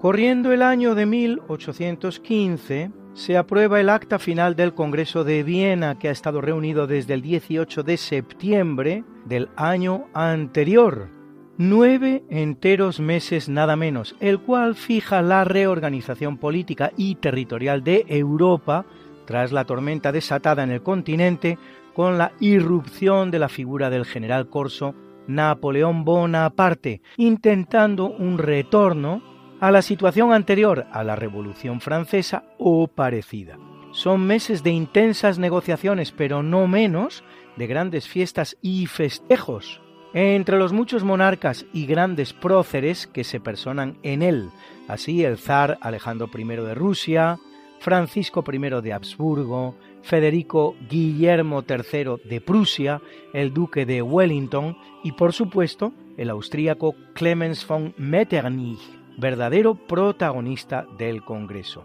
Corriendo 0.00 0.50
el 0.50 0.62
año 0.62 0.94
de 0.94 1.04
1815, 1.04 2.90
se 3.12 3.36
aprueba 3.36 3.80
el 3.80 3.90
acta 3.90 4.18
final 4.18 4.56
del 4.56 4.72
Congreso 4.72 5.24
de 5.24 5.42
Viena, 5.42 5.98
que 5.98 6.08
ha 6.08 6.10
estado 6.10 6.40
reunido 6.40 6.86
desde 6.86 7.12
el 7.12 7.20
18 7.20 7.82
de 7.82 7.98
septiembre 7.98 9.04
del 9.26 9.50
año 9.56 10.06
anterior. 10.14 11.10
Nueve 11.58 12.24
enteros 12.30 12.98
meses 12.98 13.50
nada 13.50 13.76
menos, 13.76 14.16
el 14.20 14.40
cual 14.40 14.74
fija 14.74 15.20
la 15.20 15.44
reorganización 15.44 16.38
política 16.38 16.92
y 16.96 17.16
territorial 17.16 17.84
de 17.84 18.06
Europa 18.08 18.86
tras 19.26 19.52
la 19.52 19.66
tormenta 19.66 20.12
desatada 20.12 20.62
en 20.62 20.70
el 20.70 20.82
continente 20.82 21.58
con 21.92 22.16
la 22.16 22.32
irrupción 22.40 23.30
de 23.30 23.38
la 23.38 23.50
figura 23.50 23.90
del 23.90 24.06
general 24.06 24.48
corso 24.48 24.94
Napoleón 25.26 26.06
Bonaparte, 26.06 27.02
intentando 27.18 28.06
un 28.06 28.38
retorno 28.38 29.29
a 29.60 29.70
la 29.70 29.82
situación 29.82 30.32
anterior 30.32 30.86
a 30.90 31.04
la 31.04 31.16
Revolución 31.16 31.80
Francesa 31.80 32.44
o 32.58 32.88
parecida. 32.88 33.58
Son 33.92 34.26
meses 34.26 34.62
de 34.62 34.70
intensas 34.70 35.38
negociaciones, 35.38 36.12
pero 36.12 36.42
no 36.42 36.66
menos 36.66 37.24
de 37.56 37.66
grandes 37.66 38.08
fiestas 38.08 38.56
y 38.62 38.86
festejos. 38.86 39.80
Entre 40.14 40.58
los 40.58 40.72
muchos 40.72 41.04
monarcas 41.04 41.66
y 41.72 41.86
grandes 41.86 42.32
próceres 42.32 43.06
que 43.06 43.22
se 43.22 43.38
personan 43.38 43.98
en 44.02 44.22
él, 44.22 44.50
así 44.88 45.24
el 45.24 45.38
zar 45.38 45.78
Alejandro 45.82 46.28
I 46.36 46.44
de 46.44 46.74
Rusia, 46.74 47.38
Francisco 47.80 48.44
I 48.50 48.58
de 48.82 48.92
Habsburgo, 48.92 49.76
Federico 50.02 50.74
Guillermo 50.88 51.64
III 51.68 52.28
de 52.28 52.40
Prusia, 52.40 53.00
el 53.32 53.52
duque 53.52 53.86
de 53.86 54.02
Wellington 54.02 54.76
y 55.04 55.12
por 55.12 55.32
supuesto 55.32 55.92
el 56.16 56.30
austríaco 56.30 56.94
Clemens 57.14 57.66
von 57.66 57.94
Metternich, 57.96 58.99
verdadero 59.20 59.74
protagonista 59.74 60.86
del 60.98 61.22
Congreso. 61.22 61.84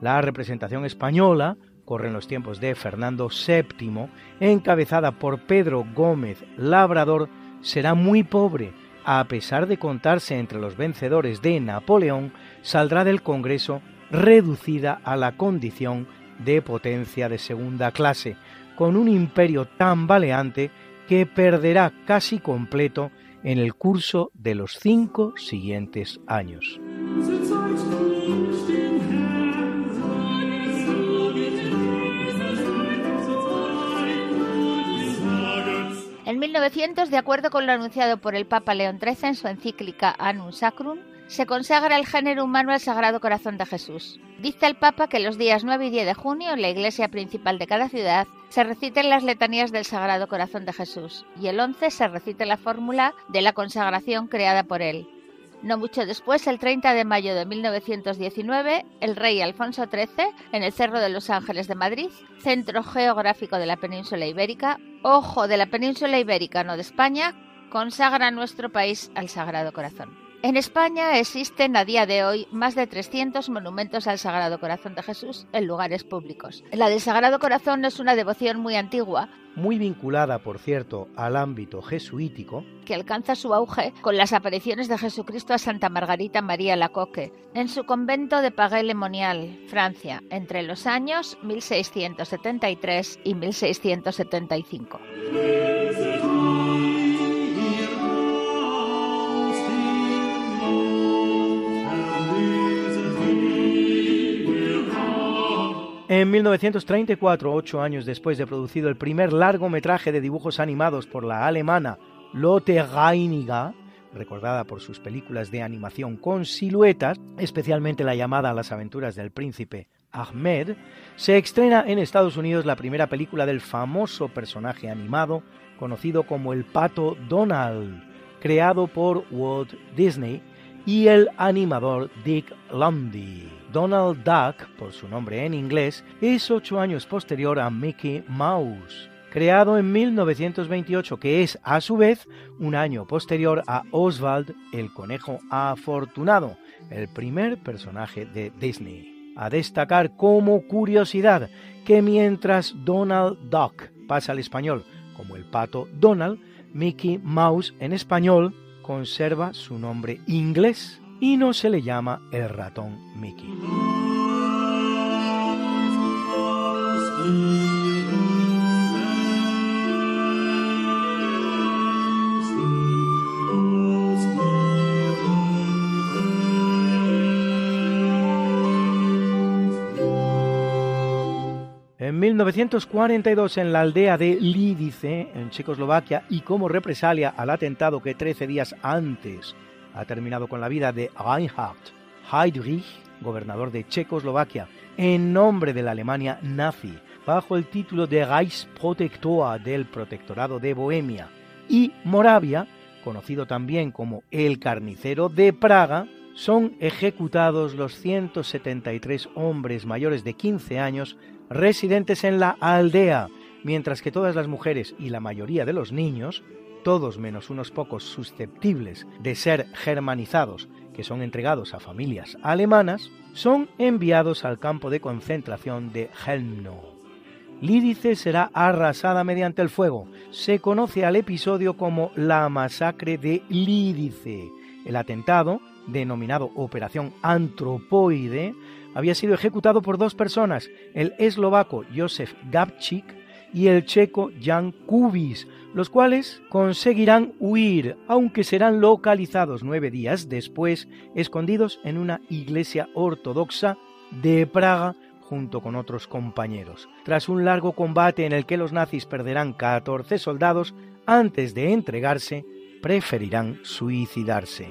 La 0.00 0.20
representación 0.20 0.84
española 0.84 1.56
corre 1.84 2.08
en 2.08 2.14
los 2.14 2.26
tiempos 2.26 2.60
de 2.60 2.74
Fernando 2.74 3.28
VII, 3.28 4.08
encabezada 4.40 5.12
por 5.12 5.40
Pedro 5.46 5.86
Gómez 5.94 6.44
Labrador, 6.56 7.28
será 7.60 7.94
muy 7.94 8.22
pobre. 8.22 8.72
A 9.04 9.24
pesar 9.24 9.66
de 9.68 9.78
contarse 9.78 10.38
entre 10.38 10.58
los 10.58 10.76
vencedores 10.76 11.40
de 11.40 11.60
Napoleón, 11.60 12.32
saldrá 12.62 13.04
del 13.04 13.22
Congreso 13.22 13.80
reducida 14.10 15.00
a 15.04 15.16
la 15.16 15.36
condición 15.36 16.08
de 16.44 16.60
potencia 16.60 17.28
de 17.28 17.38
segunda 17.38 17.92
clase, 17.92 18.36
con 18.74 18.96
un 18.96 19.08
imperio 19.08 19.66
tan 19.66 20.06
baleante 20.06 20.70
que 21.08 21.24
perderá 21.24 21.92
casi 22.04 22.40
completo 22.40 23.10
en 23.46 23.58
el 23.58 23.74
curso 23.74 24.32
de 24.34 24.56
los 24.56 24.76
cinco 24.80 25.32
siguientes 25.36 26.18
años. 26.26 26.80
En 36.24 36.40
1900, 36.40 37.08
de 37.08 37.16
acuerdo 37.16 37.50
con 37.50 37.66
lo 37.66 37.72
anunciado 37.72 38.16
por 38.16 38.34
el 38.34 38.46
Papa 38.46 38.74
León 38.74 38.98
XIII 39.00 39.28
en 39.28 39.34
su 39.36 39.46
encíclica 39.46 40.16
Annum 40.18 40.50
Sacrum, 40.50 40.98
se 41.28 41.46
consagra 41.46 41.96
el 41.96 42.06
género 42.06 42.44
humano 42.44 42.72
al 42.72 42.80
Sagrado 42.80 43.20
Corazón 43.20 43.58
de 43.58 43.66
Jesús. 43.66 44.20
Dice 44.38 44.66
el 44.66 44.76
Papa 44.76 45.08
que 45.08 45.18
los 45.18 45.38
días 45.38 45.64
9 45.64 45.86
y 45.86 45.90
10 45.90 46.06
de 46.06 46.14
junio, 46.14 46.52
en 46.52 46.62
la 46.62 46.68
iglesia 46.68 47.08
principal 47.08 47.58
de 47.58 47.66
cada 47.66 47.88
ciudad, 47.88 48.26
se 48.48 48.64
reciten 48.64 49.10
las 49.10 49.24
letanías 49.24 49.72
del 49.72 49.84
Sagrado 49.84 50.28
Corazón 50.28 50.64
de 50.64 50.72
Jesús 50.72 51.24
y 51.40 51.48
el 51.48 51.58
11 51.58 51.90
se 51.90 52.08
recite 52.08 52.46
la 52.46 52.56
fórmula 52.56 53.14
de 53.28 53.42
la 53.42 53.52
consagración 53.52 54.28
creada 54.28 54.62
por 54.62 54.82
él. 54.82 55.08
No 55.62 55.78
mucho 55.78 56.06
después, 56.06 56.46
el 56.46 56.58
30 56.58 56.92
de 56.92 57.04
mayo 57.04 57.34
de 57.34 57.46
1919, 57.46 58.84
el 59.00 59.16
rey 59.16 59.40
Alfonso 59.40 59.86
XIII, 59.86 60.28
en 60.52 60.62
el 60.62 60.72
Cerro 60.72 61.00
de 61.00 61.08
los 61.08 61.30
Ángeles 61.30 61.66
de 61.66 61.74
Madrid, 61.74 62.10
centro 62.40 62.82
geográfico 62.82 63.56
de 63.56 63.66
la 63.66 63.76
península 63.76 64.26
ibérica, 64.26 64.78
ojo 65.02 65.48
de 65.48 65.56
la 65.56 65.66
península 65.66 66.18
ibérica, 66.18 66.62
no 66.62 66.76
de 66.76 66.82
España, 66.82 67.34
consagra 67.70 68.30
nuestro 68.30 68.70
país 68.70 69.10
al 69.14 69.28
Sagrado 69.28 69.72
Corazón. 69.72 70.25
En 70.46 70.56
España 70.56 71.18
existen 71.18 71.76
a 71.76 71.84
día 71.84 72.06
de 72.06 72.22
hoy 72.22 72.46
más 72.52 72.76
de 72.76 72.86
300 72.86 73.50
monumentos 73.50 74.06
al 74.06 74.16
Sagrado 74.16 74.60
Corazón 74.60 74.94
de 74.94 75.02
Jesús 75.02 75.44
en 75.52 75.66
lugares 75.66 76.04
públicos. 76.04 76.62
La 76.70 76.88
del 76.88 77.00
Sagrado 77.00 77.40
Corazón 77.40 77.84
es 77.84 77.98
una 77.98 78.14
devoción 78.14 78.60
muy 78.60 78.76
antigua, 78.76 79.28
muy 79.56 79.76
vinculada, 79.76 80.38
por 80.44 80.60
cierto, 80.60 81.08
al 81.16 81.34
ámbito 81.34 81.82
jesuítico, 81.82 82.64
que 82.84 82.94
alcanza 82.94 83.34
su 83.34 83.54
auge 83.54 83.92
con 84.02 84.16
las 84.16 84.32
apariciones 84.32 84.86
de 84.86 84.98
Jesucristo 84.98 85.52
a 85.52 85.58
Santa 85.58 85.88
Margarita 85.88 86.42
María 86.42 86.76
Lacoque 86.76 87.32
en 87.54 87.68
su 87.68 87.82
convento 87.82 88.40
de 88.40 88.52
Pagué-le-Monial, 88.52 89.64
Francia, 89.66 90.22
entre 90.30 90.62
los 90.62 90.86
años 90.86 91.38
1673 91.42 93.18
y 93.24 93.34
1675. 93.34 95.00
En 106.08 106.30
1934, 106.30 107.52
ocho 107.52 107.82
años 107.82 108.06
después 108.06 108.38
de 108.38 108.46
producido 108.46 108.88
el 108.88 108.96
primer 108.96 109.32
largometraje 109.32 110.12
de 110.12 110.20
dibujos 110.20 110.60
animados 110.60 111.04
por 111.04 111.24
la 111.24 111.48
alemana 111.48 111.98
Lotte 112.32 112.80
Reiniger, 112.80 113.72
recordada 114.14 114.62
por 114.62 114.80
sus 114.80 115.00
películas 115.00 115.50
de 115.50 115.62
animación 115.62 116.16
con 116.16 116.44
siluetas, 116.44 117.18
especialmente 117.38 118.04
la 118.04 118.14
llamada 118.14 118.54
Las 118.54 118.70
aventuras 118.70 119.16
del 119.16 119.32
príncipe 119.32 119.88
Ahmed, 120.12 120.76
se 121.16 121.38
estrena 121.38 121.82
en 121.84 121.98
Estados 121.98 122.36
Unidos 122.36 122.66
la 122.66 122.76
primera 122.76 123.08
película 123.08 123.44
del 123.44 123.60
famoso 123.60 124.28
personaje 124.28 124.88
animado 124.88 125.42
conocido 125.76 126.22
como 126.22 126.52
el 126.52 126.64
pato 126.64 127.16
Donald, 127.28 128.00
creado 128.38 128.86
por 128.86 129.24
Walt 129.32 129.72
Disney 129.96 130.40
y 130.86 131.08
el 131.08 131.30
animador 131.36 132.10
Dick 132.24 132.54
Lundy. 132.72 133.55
Donald 133.76 134.24
Duck, 134.24 134.66
por 134.78 134.94
su 134.94 135.06
nombre 135.06 135.44
en 135.44 135.52
inglés, 135.52 136.02
es 136.22 136.50
ocho 136.50 136.80
años 136.80 137.04
posterior 137.04 137.60
a 137.60 137.68
Mickey 137.68 138.24
Mouse, 138.26 139.10
creado 139.30 139.76
en 139.76 139.92
1928, 139.92 141.20
que 141.20 141.42
es 141.42 141.58
a 141.62 141.82
su 141.82 141.98
vez 141.98 142.26
un 142.58 142.74
año 142.74 143.06
posterior 143.06 143.62
a 143.66 143.82
Oswald 143.90 144.54
el 144.72 144.94
conejo 144.94 145.40
afortunado, 145.50 146.56
el 146.88 147.06
primer 147.08 147.58
personaje 147.58 148.24
de 148.24 148.50
Disney. 148.58 149.34
A 149.36 149.50
destacar 149.50 150.16
como 150.16 150.66
curiosidad 150.66 151.50
que 151.84 152.00
mientras 152.00 152.74
Donald 152.82 153.50
Duck 153.50 153.90
pasa 154.08 154.32
al 154.32 154.38
español 154.38 154.86
como 155.18 155.36
el 155.36 155.44
pato 155.44 155.86
Donald, 155.92 156.40
Mickey 156.72 157.20
Mouse 157.22 157.74
en 157.78 157.92
español 157.92 158.54
conserva 158.80 159.52
su 159.52 159.78
nombre 159.78 160.22
inglés 160.26 160.98
y 161.20 161.36
no 161.36 161.52
se 161.52 161.70
le 161.70 161.82
llama 161.82 162.22
el 162.30 162.48
ratón 162.48 162.98
Mickey. 163.16 163.52
En 181.98 182.20
1942, 182.20 183.58
en 183.58 183.72
la 183.72 183.80
aldea 183.80 184.16
de 184.16 184.38
Lidice, 184.40 185.28
en 185.34 185.50
Checoslovaquia, 185.50 186.24
y 186.30 186.42
como 186.42 186.68
represalia 186.68 187.30
al 187.36 187.50
atentado 187.50 188.00
que 188.00 188.14
13 188.14 188.46
días 188.46 188.76
antes 188.82 189.56
ha 189.96 190.04
terminado 190.04 190.46
con 190.46 190.60
la 190.60 190.68
vida 190.68 190.92
de 190.92 191.10
Reinhard 191.18 191.76
Heydrich, 192.30 192.84
gobernador 193.20 193.72
de 193.72 193.86
Checoslovaquia, 193.88 194.68
en 194.96 195.32
nombre 195.32 195.72
de 195.72 195.82
la 195.82 195.92
Alemania 195.92 196.38
nazi, 196.42 196.94
bajo 197.26 197.56
el 197.56 197.66
título 197.66 198.06
de 198.06 198.24
Reichsprotektor 198.24 199.60
del 199.60 199.86
Protectorado 199.86 200.58
de 200.58 200.74
Bohemia, 200.74 201.28
y 201.68 201.92
Moravia, 202.04 202.66
conocido 203.02 203.46
también 203.46 203.90
como 203.90 204.22
el 204.30 204.58
Carnicero 204.58 205.28
de 205.28 205.52
Praga, 205.52 206.06
son 206.34 206.76
ejecutados 206.80 207.74
los 207.74 207.98
173 207.98 209.30
hombres 209.34 209.86
mayores 209.86 210.22
de 210.22 210.34
15 210.34 210.78
años 210.78 211.16
residentes 211.48 212.24
en 212.24 212.38
la 212.38 212.56
aldea, 212.60 213.28
mientras 213.64 214.02
que 214.02 214.12
todas 214.12 214.34
las 214.36 214.46
mujeres 214.46 214.94
y 214.98 215.08
la 215.08 215.20
mayoría 215.20 215.64
de 215.64 215.72
los 215.72 215.92
niños 215.92 216.44
todos 216.86 217.18
menos 217.18 217.50
unos 217.50 217.72
pocos 217.72 218.04
susceptibles 218.04 219.08
de 219.18 219.34
ser 219.34 219.66
germanizados, 219.74 220.68
que 220.94 221.02
son 221.02 221.20
entregados 221.20 221.74
a 221.74 221.80
familias 221.80 222.38
alemanas, 222.44 223.10
son 223.32 223.68
enviados 223.76 224.44
al 224.44 224.60
campo 224.60 224.88
de 224.88 225.00
concentración 225.00 225.92
de 225.92 226.10
Helmno. 226.24 226.76
Lídice 227.60 228.14
será 228.14 228.52
arrasada 228.54 229.24
mediante 229.24 229.62
el 229.62 229.68
fuego. 229.68 230.06
Se 230.30 230.60
conoce 230.60 231.04
al 231.04 231.16
episodio 231.16 231.76
como 231.76 232.12
la 232.14 232.48
masacre 232.48 233.18
de 233.18 233.42
Lídice. 233.48 234.48
El 234.84 234.94
atentado, 234.94 235.60
denominado 235.88 236.52
Operación 236.54 237.14
Antropoide, 237.20 238.54
había 238.94 239.16
sido 239.16 239.34
ejecutado 239.34 239.82
por 239.82 239.98
dos 239.98 240.14
personas, 240.14 240.70
el 240.94 241.14
eslovaco 241.18 241.84
Josef 241.92 242.32
Gabčík 242.48 243.26
y 243.52 243.66
el 243.66 243.86
checo 243.86 244.30
Jan 244.40 244.70
Kubis, 244.70 245.48
los 245.76 245.90
cuales 245.90 246.40
conseguirán 246.48 247.34
huir, 247.38 247.98
aunque 248.08 248.44
serán 248.44 248.80
localizados 248.80 249.62
nueve 249.62 249.90
días 249.90 250.30
después, 250.30 250.88
escondidos 251.14 251.80
en 251.84 251.98
una 251.98 252.22
iglesia 252.30 252.88
ortodoxa 252.94 253.76
de 254.10 254.46
Praga 254.46 254.96
junto 255.20 255.60
con 255.60 255.76
otros 255.76 256.08
compañeros. 256.08 256.88
Tras 257.04 257.28
un 257.28 257.44
largo 257.44 257.72
combate 257.72 258.24
en 258.24 258.32
el 258.32 258.46
que 258.46 258.56
los 258.56 258.72
nazis 258.72 259.04
perderán 259.04 259.52
14 259.52 260.16
soldados, 260.16 260.74
antes 261.04 261.52
de 261.52 261.74
entregarse, 261.74 262.46
preferirán 262.80 263.60
suicidarse. 263.62 264.68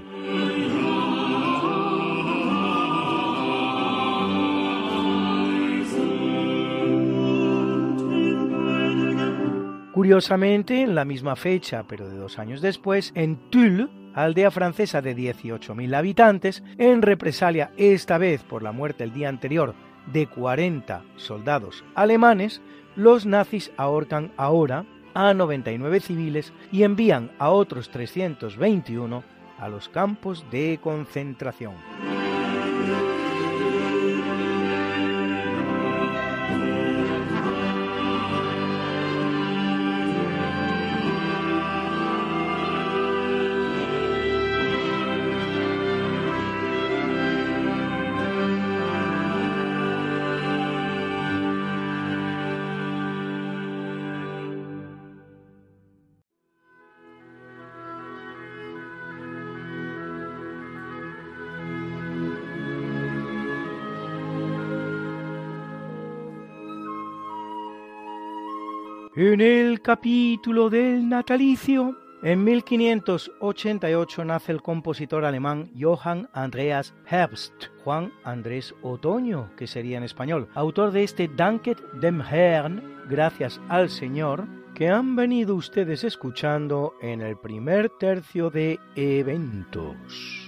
Curiosamente, 10.06 10.84
en 10.84 10.94
la 10.94 11.04
misma 11.04 11.36
fecha, 11.36 11.84
pero 11.88 12.08
de 12.08 12.16
dos 12.16 12.38
años 12.38 12.62
después, 12.62 13.12
en 13.16 13.38
Tulle, 13.50 13.88
aldea 14.14 14.52
francesa 14.52 15.02
de 15.02 15.16
18.000 15.16 15.96
habitantes, 15.96 16.64
en 16.78 17.02
represalia 17.02 17.72
esta 17.76 18.20
vez 18.20 18.44
por 18.44 18.62
la 18.62 18.72
muerte 18.72 19.04
el 19.04 19.14
día 19.14 19.30
anterior 19.30 19.74
de 20.14 20.28
40 20.28 21.02
soldados 21.16 21.84
alemanes, 21.96 22.62
los 22.96 23.26
nazis 23.26 23.72
ahorcan 23.78 24.32
ahora 24.38 24.86
a 25.16 25.34
99 25.34 26.00
civiles 26.02 26.54
y 26.72 26.84
envían 26.84 27.32
a 27.40 27.50
otros 27.50 27.90
321 27.90 29.24
a 29.58 29.70
los 29.70 29.90
campos 29.90 30.46
de 30.52 30.80
concentración. 30.84 31.74
En 69.36 69.42
el 69.42 69.82
capítulo 69.82 70.70
del 70.70 71.10
natalicio, 71.10 71.98
en 72.24 72.42
1588 72.46 74.24
nace 74.24 74.54
el 74.54 74.62
compositor 74.62 75.26
alemán 75.26 75.70
Johann 75.78 76.30
Andreas 76.32 76.94
Herbst, 77.06 77.66
Juan 77.84 78.14
Andrés 78.24 78.74
Otoño, 78.82 79.50
que 79.58 79.68
sería 79.68 79.98
en 79.98 80.06
español, 80.06 80.48
autor 80.54 80.92
de 80.92 81.04
este 81.04 81.28
Danket 81.28 81.82
dem 82.00 82.22
Herrn, 82.22 82.82
gracias 83.10 83.60
al 83.68 83.90
Señor, 83.90 84.48
que 84.74 84.88
han 84.88 85.18
venido 85.18 85.56
ustedes 85.56 86.06
escuchando 86.06 86.94
en 87.02 87.20
el 87.20 87.36
primer 87.36 87.90
tercio 87.90 88.50
de 88.50 88.80
eventos. 88.96 90.45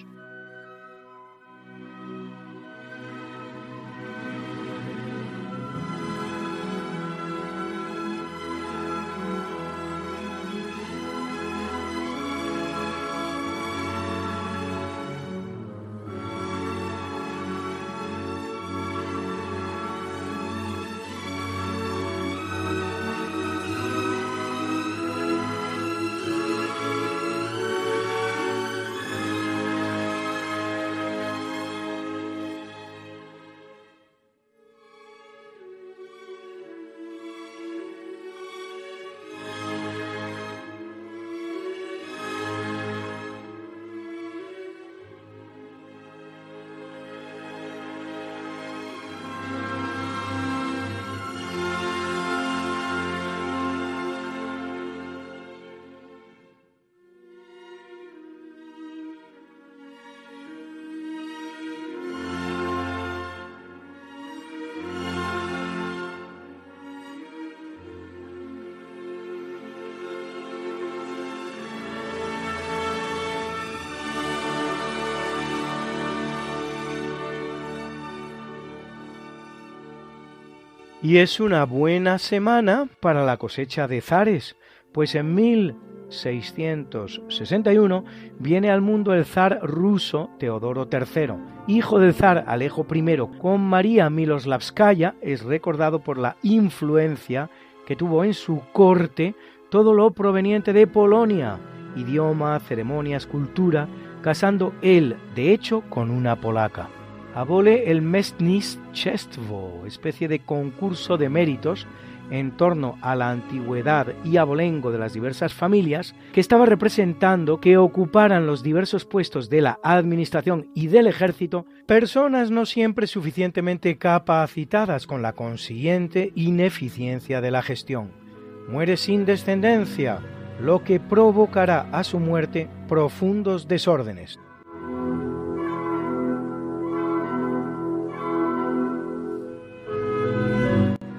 Y 81.07 81.19
es 81.19 81.39
una 81.39 81.63
buena 81.63 82.17
semana 82.17 82.89
para 82.99 83.23
la 83.23 83.37
cosecha 83.37 83.87
de 83.87 84.01
zares, 84.01 84.57
pues 84.91 85.15
en 85.15 85.35
1661 85.35 88.03
viene 88.39 88.69
al 88.69 88.81
mundo 88.81 89.13
el 89.13 89.23
zar 89.23 89.61
ruso 89.63 90.29
Teodoro 90.37 90.89
III. 90.91 91.35
Hijo 91.67 91.99
del 91.99 92.13
zar 92.13 92.43
Alejo 92.45 92.85
I 92.93 93.19
con 93.39 93.61
María 93.61 94.09
Miloslavskaya, 94.09 95.15
es 95.21 95.43
recordado 95.43 95.99
por 95.99 96.17
la 96.17 96.35
influencia 96.43 97.49
que 97.85 97.95
tuvo 97.95 98.25
en 98.25 98.33
su 98.33 98.63
corte 98.73 99.33
todo 99.69 99.93
lo 99.93 100.11
proveniente 100.11 100.73
de 100.73 100.87
Polonia, 100.87 101.57
idioma, 101.95 102.59
ceremonias, 102.59 103.27
cultura, 103.27 103.87
casando 104.21 104.73
él, 104.81 105.15
de 105.35 105.53
hecho, 105.53 105.83
con 105.89 106.11
una 106.11 106.41
polaca. 106.41 106.89
Abole 107.37 107.91
el 107.91 108.01
Mestnischestvo, 108.01 109.83
especie 109.85 110.27
de 110.27 110.39
concurso 110.39 111.17
de 111.17 111.29
méritos 111.29 111.85
en 112.31 112.57
torno 112.57 112.97
a 112.99 113.15
la 113.15 113.29
antigüedad 113.29 114.07
y 114.25 114.37
abolengo 114.37 114.91
de 114.91 114.97
las 114.97 115.13
diversas 115.13 115.53
familias, 115.53 116.15
que 116.33 116.39
estaba 116.39 116.65
representando 116.65 117.59
que 117.59 117.77
ocuparan 117.77 118.47
los 118.47 118.63
diversos 118.63 119.05
puestos 119.05 119.51
de 119.51 119.61
la 119.61 119.77
administración 119.83 120.71
y 120.73 120.87
del 120.87 121.05
ejército 121.05 121.67
personas 121.85 122.49
no 122.49 122.65
siempre 122.65 123.05
suficientemente 123.05 123.99
capacitadas 123.99 125.05
con 125.05 125.21
la 125.21 125.33
consiguiente 125.33 126.31
ineficiencia 126.33 127.39
de 127.39 127.51
la 127.51 127.61
gestión. 127.61 128.13
Muere 128.67 128.97
sin 128.97 129.27
descendencia, 129.27 130.21
lo 130.59 130.83
que 130.83 130.99
provocará 130.99 131.87
a 131.91 132.03
su 132.03 132.19
muerte 132.19 132.67
profundos 132.87 133.67
desórdenes. 133.67 134.39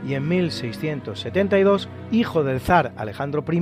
Y 0.08 0.14
en 0.14 0.26
1672, 0.26 1.88
hijo 2.10 2.42
del 2.42 2.60
zar 2.60 2.92
Alejandro 2.96 3.44
I 3.50 3.60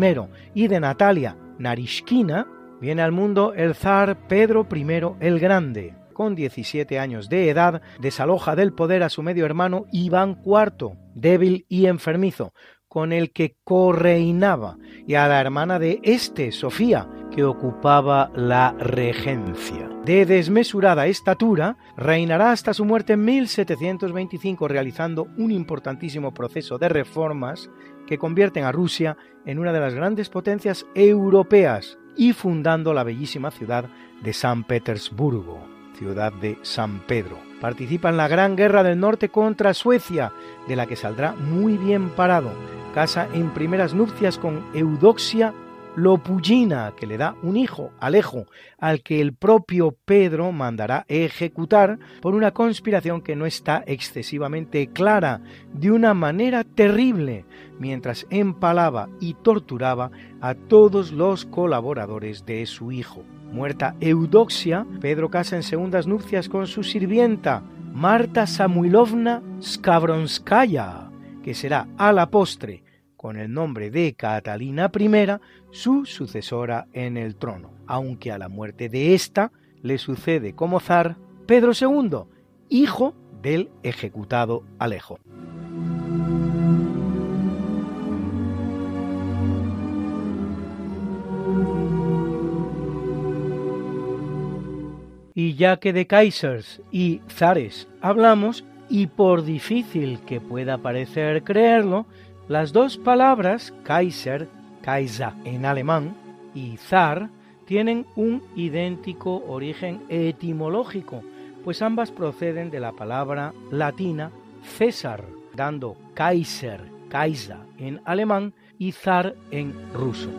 y 0.55 0.69
de 0.69 0.79
Natalia 0.79 1.37
Narishkina, 1.59 2.47
viene 2.81 3.03
al 3.03 3.11
mundo 3.11 3.53
el 3.55 3.75
zar 3.75 4.17
Pedro 4.29 4.67
I 4.73 4.87
el 5.21 5.41
Grande. 5.41 5.95
Con 6.13 6.35
17 6.37 6.99
años 7.01 7.29
de 7.29 7.51
edad, 7.51 7.83
desaloja 7.99 8.55
del 8.55 8.73
poder 8.73 9.03
a 9.03 9.09
su 9.09 9.23
medio 9.23 9.45
hermano 9.45 9.87
Iván 9.93 10.41
IV, 10.47 10.97
débil 11.15 11.67
y 11.69 11.87
enfermizo, 11.87 12.55
con 12.87 13.13
el 13.13 13.33
que 13.33 13.57
correinaba, 13.65 14.79
y 15.07 15.15
a 15.15 15.27
la 15.27 15.41
hermana 15.41 15.79
de 15.81 16.01
este, 16.05 16.53
Sofía, 16.53 17.09
que 17.35 17.45
ocupaba 17.45 18.31
la 18.35 18.75
regencia. 18.79 19.96
De 20.07 20.25
desmesurada 20.25 21.09
estatura, 21.09 21.77
reinará 21.97 22.53
hasta 22.53 22.73
su 22.73 22.85
muerte 22.85 23.15
en 23.15 23.25
1725 23.25 24.69
realizando 24.69 25.27
un 25.37 25.51
importantísimo 25.51 26.33
proceso 26.33 26.79
de 26.79 26.89
reformas 26.89 27.69
que 28.07 28.17
convierten 28.17 28.63
a 28.63 28.71
Rusia 28.71 29.17
en 29.45 29.59
una 29.59 29.73
de 29.73 29.81
las 29.81 29.95
grandes 29.95 30.29
potencias 30.29 30.87
europeas 30.95 31.99
y 32.17 32.35
fundando 32.35 32.95
la 32.95 33.03
bellísima 33.03 33.51
ciudad 33.51 33.87
de 34.23 34.33
San 34.33 34.63
Petersburgo, 34.63 35.67
ciudad 35.99 36.33
de 36.35 36.57
San 36.63 37.01
Pedro. 37.01 37.41
Participa 37.61 38.09
en 38.09 38.17
la 38.17 38.29
Gran 38.29 38.55
Guerra 38.55 38.85
del 38.85 39.01
Norte 39.01 39.31
contra 39.31 39.75
Suecia, 39.75 40.33
de 40.69 40.77
la 40.77 40.87
que 40.87 40.95
saldrá 40.95 41.33
muy 41.33 41.79
bien 41.79 42.11
parado. 42.11 42.53
Casa 42.95 43.27
en 43.35 43.51
primeras 43.51 43.93
nupcias 43.93 44.39
con 44.39 44.65
Eudoxia 44.73 45.53
Lopugina, 45.97 46.93
que 46.95 47.07
le 47.07 47.17
da 47.17 47.37
un 47.43 47.57
hijo, 47.57 47.91
Alejo, 47.99 48.45
al 48.79 49.03
que 49.03 49.23
el 49.23 49.35
propio 49.35 49.97
Pedro 50.05 50.53
mandará 50.53 51.07
ejecutar 51.09 51.99
por 52.21 52.35
una 52.35 52.51
conspiración 52.51 53.23
que 53.23 53.35
no 53.35 53.47
está 53.47 53.83
excesivamente 53.87 54.89
clara, 54.89 55.41
de 55.73 55.91
una 55.91 56.13
manera 56.13 56.65
terrible, 56.65 57.47
mientras 57.79 58.27
empalaba 58.29 59.09
y 59.21 59.35
torturaba 59.35 60.11
a 60.43 60.55
todos 60.55 61.13
los 61.13 61.47
colaboradores 61.47 62.45
de 62.45 62.67
su 62.67 62.93
hijo. 62.93 63.25
Muerta 63.51 63.97
Eudoxia, 64.01 64.87
Pedro 65.01 65.31
casa 65.31 65.57
en 65.57 65.63
segundas 65.63 66.07
nupcias 66.07 66.51
con 66.51 66.67
su 66.67 66.83
sirvienta, 66.83 67.63
Marta 67.95 68.47
Samuilovna 68.47 69.43
Skavronskaya, 69.63 71.09
que 71.43 71.55
será 71.55 71.89
a 71.97 72.13
la 72.13 72.29
postre 72.29 72.86
con 73.17 73.39
el 73.39 73.53
nombre 73.53 73.91
de 73.91 74.15
Catalina 74.15 74.91
I, 74.99 75.27
su 75.71 76.05
sucesora 76.05 76.87
en 76.93 77.17
el 77.17 77.37
trono, 77.37 77.71
aunque 77.87 78.33
a 78.33 78.39
la 78.39 78.49
muerte 78.49 78.89
de 78.89 79.15
ésta 79.15 79.53
le 79.83 79.99
sucede 79.99 80.55
como 80.55 80.81
zar 80.81 81.17
Pedro 81.47 81.73
II, 81.73 82.25
hijo 82.69 83.15
del 83.43 83.71
ejecutado 83.83 84.65
Alejo. 84.79 85.19
Y 95.35 95.55
ya 95.55 95.77
que 95.77 95.93
de 95.93 96.07
Kaisers 96.07 96.81
y 96.91 97.21
zares 97.29 97.89
hablamos, 98.01 98.65
y 98.89 99.09
por 99.09 99.45
difícil 99.45 100.21
que 100.21 100.41
pueda 100.41 100.79
parecer 100.79 101.43
creerlo, 101.43 102.07
las 102.49 102.73
dos 102.73 102.97
palabras 102.97 103.75
Kaiser, 103.83 104.49
Kaiser 104.83 105.33
en 105.45 105.67
alemán, 105.67 106.15
y 106.55 106.77
zar 106.77 107.29
tienen 107.67 108.07
un 108.15 108.43
idéntico 108.55 109.45
origen 109.47 110.03
etimológico, 110.09 111.23
pues 111.65 111.83
ambas 111.83 112.11
proceden 112.11 112.71
de 112.71 112.81
la 112.81 112.93
palabra 112.93 113.53
latina 113.71 114.31
César, 114.63 115.25
dando 115.55 115.97
Kaiser, 116.15 116.81
Kaiser 117.09 117.59
en 117.79 118.01
alemán 118.05 118.55
y 118.79 118.93
zar 118.93 119.35
en 119.51 119.75
ruso. 119.93 120.31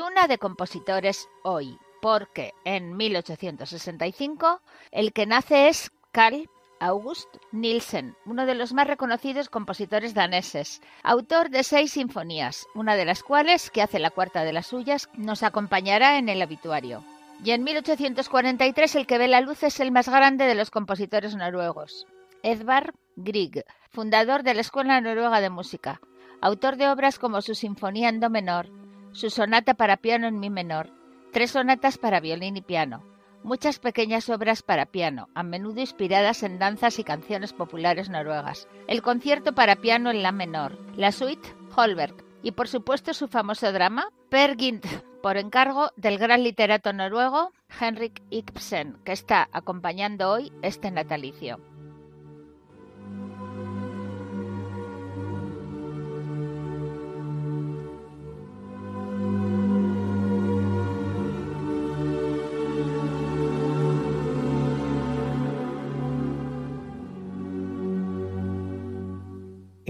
Una 0.00 0.26
de 0.26 0.38
compositores 0.38 1.28
hoy, 1.42 1.78
porque 2.00 2.52
en 2.64 2.96
1865 2.96 4.60
el 4.90 5.12
que 5.12 5.26
nace 5.26 5.68
es 5.68 5.90
Carl 6.12 6.48
August 6.80 7.36
Nielsen, 7.52 8.16
uno 8.26 8.46
de 8.46 8.54
los 8.54 8.72
más 8.72 8.86
reconocidos 8.86 9.48
compositores 9.48 10.12
daneses, 10.12 10.82
autor 11.02 11.48
de 11.48 11.64
seis 11.64 11.92
sinfonías, 11.92 12.66
una 12.74 12.96
de 12.96 13.04
las 13.04 13.22
cuales, 13.22 13.70
que 13.70 13.82
hace 13.82 13.98
la 13.98 14.10
cuarta 14.10 14.44
de 14.44 14.52
las 14.52 14.66
suyas, 14.66 15.08
nos 15.16 15.42
acompañará 15.42 16.18
en 16.18 16.28
el 16.28 16.42
habituario. 16.42 17.02
Y 17.42 17.52
en 17.52 17.64
1843 17.64 18.94
el 18.96 19.06
que 19.06 19.18
ve 19.18 19.28
la 19.28 19.40
luz 19.40 19.62
es 19.62 19.80
el 19.80 19.92
más 19.92 20.08
grande 20.08 20.46
de 20.46 20.54
los 20.54 20.70
compositores 20.70 21.34
noruegos, 21.36 22.06
Edvard 22.42 22.94
Grieg, 23.16 23.64
fundador 23.90 24.42
de 24.42 24.54
la 24.54 24.60
Escuela 24.60 25.00
Noruega 25.00 25.40
de 25.40 25.50
Música, 25.50 26.00
autor 26.40 26.76
de 26.76 26.88
obras 26.88 27.18
como 27.18 27.40
su 27.40 27.54
Sinfonía 27.54 28.08
en 28.08 28.20
Do 28.20 28.28
menor, 28.28 28.68
su 29.14 29.30
sonata 29.30 29.74
para 29.74 29.96
piano 29.96 30.26
en 30.26 30.40
mi 30.40 30.50
menor, 30.50 30.90
tres 31.32 31.52
sonatas 31.52 31.98
para 31.98 32.20
violín 32.20 32.56
y 32.56 32.62
piano, 32.62 33.04
muchas 33.44 33.78
pequeñas 33.78 34.28
obras 34.28 34.62
para 34.62 34.86
piano, 34.86 35.28
a 35.34 35.44
menudo 35.44 35.80
inspiradas 35.80 36.42
en 36.42 36.58
danzas 36.58 36.98
y 36.98 37.04
canciones 37.04 37.52
populares 37.52 38.10
noruegas, 38.10 38.68
el 38.88 39.02
concierto 39.02 39.54
para 39.54 39.76
piano 39.76 40.10
en 40.10 40.22
la 40.22 40.32
menor, 40.32 40.76
la 40.96 41.12
suite 41.12 41.48
Holberg 41.76 42.24
y 42.42 42.52
por 42.52 42.66
supuesto 42.66 43.14
su 43.14 43.28
famoso 43.28 43.72
drama 43.72 44.08
Per 44.30 44.56
Gynt 44.56 44.84
por 45.22 45.36
encargo 45.36 45.90
del 45.96 46.18
gran 46.18 46.42
literato 46.42 46.92
noruego 46.92 47.52
Henrik 47.80 48.20
Ibsen, 48.30 48.98
que 49.04 49.12
está 49.12 49.48
acompañando 49.52 50.30
hoy 50.30 50.52
este 50.60 50.90
natalicio. 50.90 51.60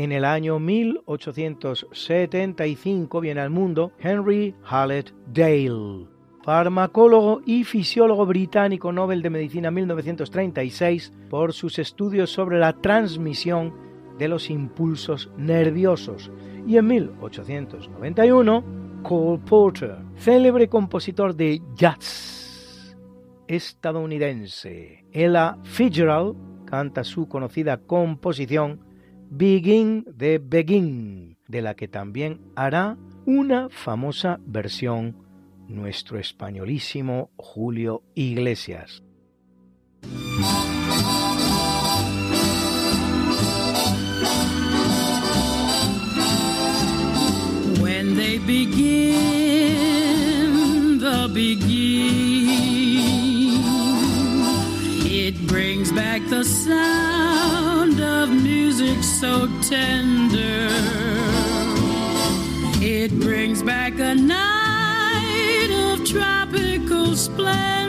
En 0.04 0.12
el 0.12 0.24
año 0.26 0.58
1875 0.58 3.20
viene 3.22 3.40
al 3.40 3.48
mundo 3.48 3.92
Henry 3.98 4.54
Hallett 4.62 5.14
Dale, 5.32 6.06
farmacólogo 6.42 7.40
y 7.46 7.64
fisiólogo 7.64 8.26
británico 8.26 8.92
Nobel 8.92 9.22
de 9.22 9.30
Medicina 9.30 9.70
1936 9.70 11.10
por 11.30 11.54
sus 11.54 11.78
estudios 11.78 12.28
sobre 12.28 12.58
la 12.58 12.74
transmisión 12.74 13.72
de 14.18 14.28
los 14.28 14.50
impulsos 14.50 15.30
nerviosos. 15.38 16.30
Y 16.66 16.76
en 16.76 16.86
1891, 16.86 18.64
Cole 19.02 19.40
Porter, 19.48 19.96
célebre 20.16 20.68
compositor 20.68 21.34
de 21.34 21.62
jazz 21.74 22.94
estadounidense. 23.48 25.06
Ella 25.12 25.56
Fitzgerald 25.62 26.36
canta 26.66 27.04
su 27.04 27.26
conocida 27.26 27.78
composición 27.78 28.92
Begin 29.30 30.04
de 30.16 30.38
Begin, 30.38 31.36
de 31.48 31.62
la 31.62 31.74
que 31.74 31.88
también 31.88 32.40
hará 32.56 32.96
una 33.26 33.68
famosa 33.70 34.38
versión 34.46 35.16
nuestro 35.68 36.18
españolísimo 36.18 37.30
Julio 37.36 38.02
Iglesias. 38.14 39.02
When 47.80 48.16
they 48.16 48.38
begin 48.38 48.98
the 50.98 51.28
begin, 51.32 52.04
it 55.06 55.46
brings 55.46 55.92
back 55.92 56.22
the 56.28 56.44
sound 57.96 58.30
of 58.30 58.42
music 58.42 59.02
so 59.02 59.46
tender. 59.62 60.68
It 62.82 63.10
brings 63.20 63.62
back 63.62 63.98
a 63.98 64.14
night 64.14 65.70
of 65.70 66.04
tropical 66.06 67.14
splendor. 67.16 67.83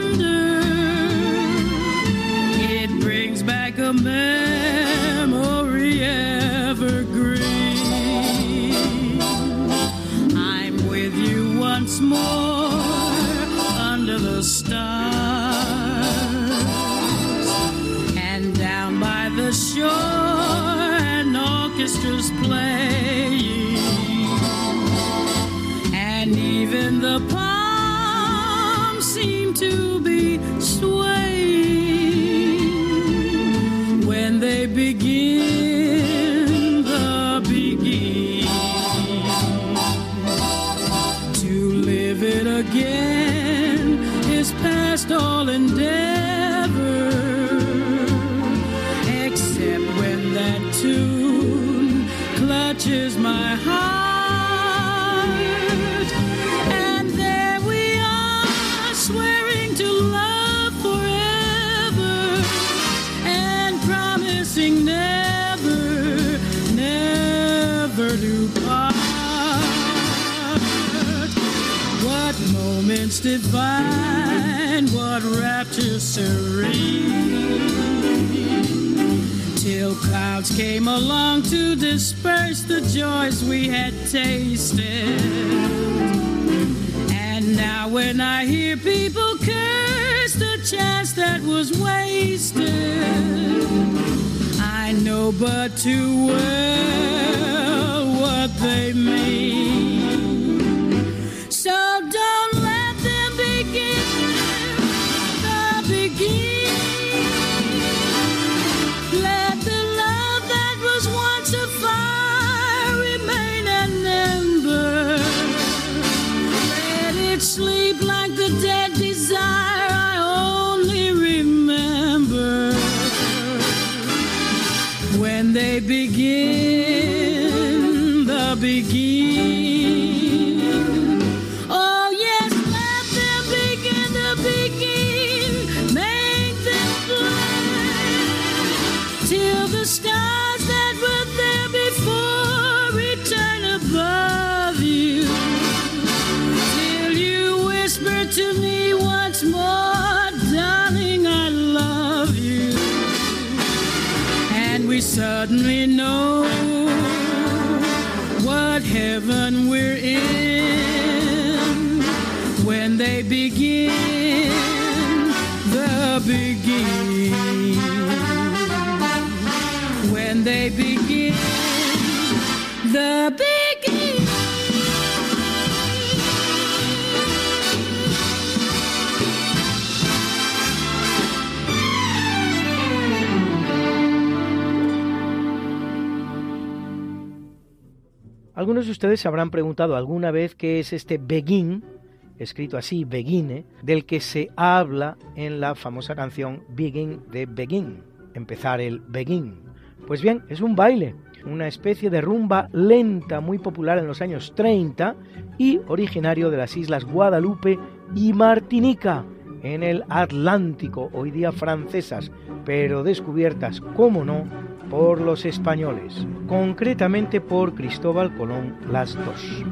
Moments 73.16 73.20
divine, 73.20 74.86
what 74.88 75.22
rapture 75.40 76.00
serene. 76.00 77.12
Till 79.56 79.94
clouds 79.94 80.56
came 80.56 80.88
along 80.88 81.42
to 81.42 81.76
disperse 81.76 82.62
the 82.62 82.80
joys 82.80 83.44
we 83.44 83.68
had 83.68 83.92
tasted. 84.08 85.20
And 87.10 87.56
now 87.56 87.88
when 87.88 88.20
I 88.20 88.44
hear 88.46 88.76
people 88.76 89.36
curse 89.38 90.34
the 90.34 90.58
chance 90.64 91.12
that 91.12 91.40
was 91.42 91.70
wasted, 91.78 92.64
I 94.60 94.92
know 95.02 95.32
but 95.32 95.76
too 95.76 96.26
well 96.26 98.06
what 98.20 98.56
they 98.58 98.92
mean. 98.92 99.75
Suddenly 155.46 155.86
know 155.86 156.42
what 158.42 158.82
heaven 158.82 159.68
we're 159.68 159.96
in. 159.96 162.02
When 162.64 162.96
they 162.96 163.22
begin 163.22 163.92
the 165.70 166.20
begin 166.26 167.76
when 170.12 170.42
they 170.42 170.68
begin 170.70 171.34
the 172.92 173.32
begin 173.36 173.65
Algunos 188.56 188.86
de 188.86 188.92
ustedes 188.92 189.20
se 189.20 189.28
habrán 189.28 189.50
preguntado 189.50 189.96
alguna 189.96 190.30
vez 190.30 190.54
qué 190.54 190.80
es 190.80 190.94
este 190.94 191.18
begin, 191.18 191.84
escrito 192.38 192.78
así, 192.78 193.04
begine, 193.04 193.66
del 193.82 194.06
que 194.06 194.18
se 194.18 194.48
habla 194.56 195.18
en 195.34 195.60
la 195.60 195.74
famosa 195.74 196.14
canción 196.14 196.62
Begin 196.70 197.20
de 197.30 197.44
Begin, 197.44 198.02
empezar 198.32 198.80
el 198.80 199.00
begin. 199.00 199.60
Pues 200.06 200.22
bien, 200.22 200.42
es 200.48 200.62
un 200.62 200.74
baile, 200.74 201.14
una 201.44 201.68
especie 201.68 202.08
de 202.08 202.22
rumba 202.22 202.70
lenta 202.72 203.40
muy 203.40 203.58
popular 203.58 203.98
en 203.98 204.06
los 204.06 204.22
años 204.22 204.54
30 204.56 205.16
y 205.58 205.80
originario 205.86 206.50
de 206.50 206.56
las 206.56 206.78
islas 206.78 207.04
Guadalupe 207.04 207.78
y 208.14 208.32
Martinica, 208.32 209.26
en 209.62 209.82
el 209.82 210.02
Atlántico, 210.08 211.10
hoy 211.12 211.30
día 211.30 211.52
francesas, 211.52 212.32
pero 212.64 213.02
descubiertas, 213.02 213.82
como 213.82 214.24
no, 214.24 214.44
por 214.90 215.20
los 215.20 215.44
españoles, 215.44 216.26
concretamente 216.46 217.40
por 217.40 217.74
Cristóbal 217.74 218.34
Colón 218.36 218.76
las 218.90 219.14
dos. 219.14 219.64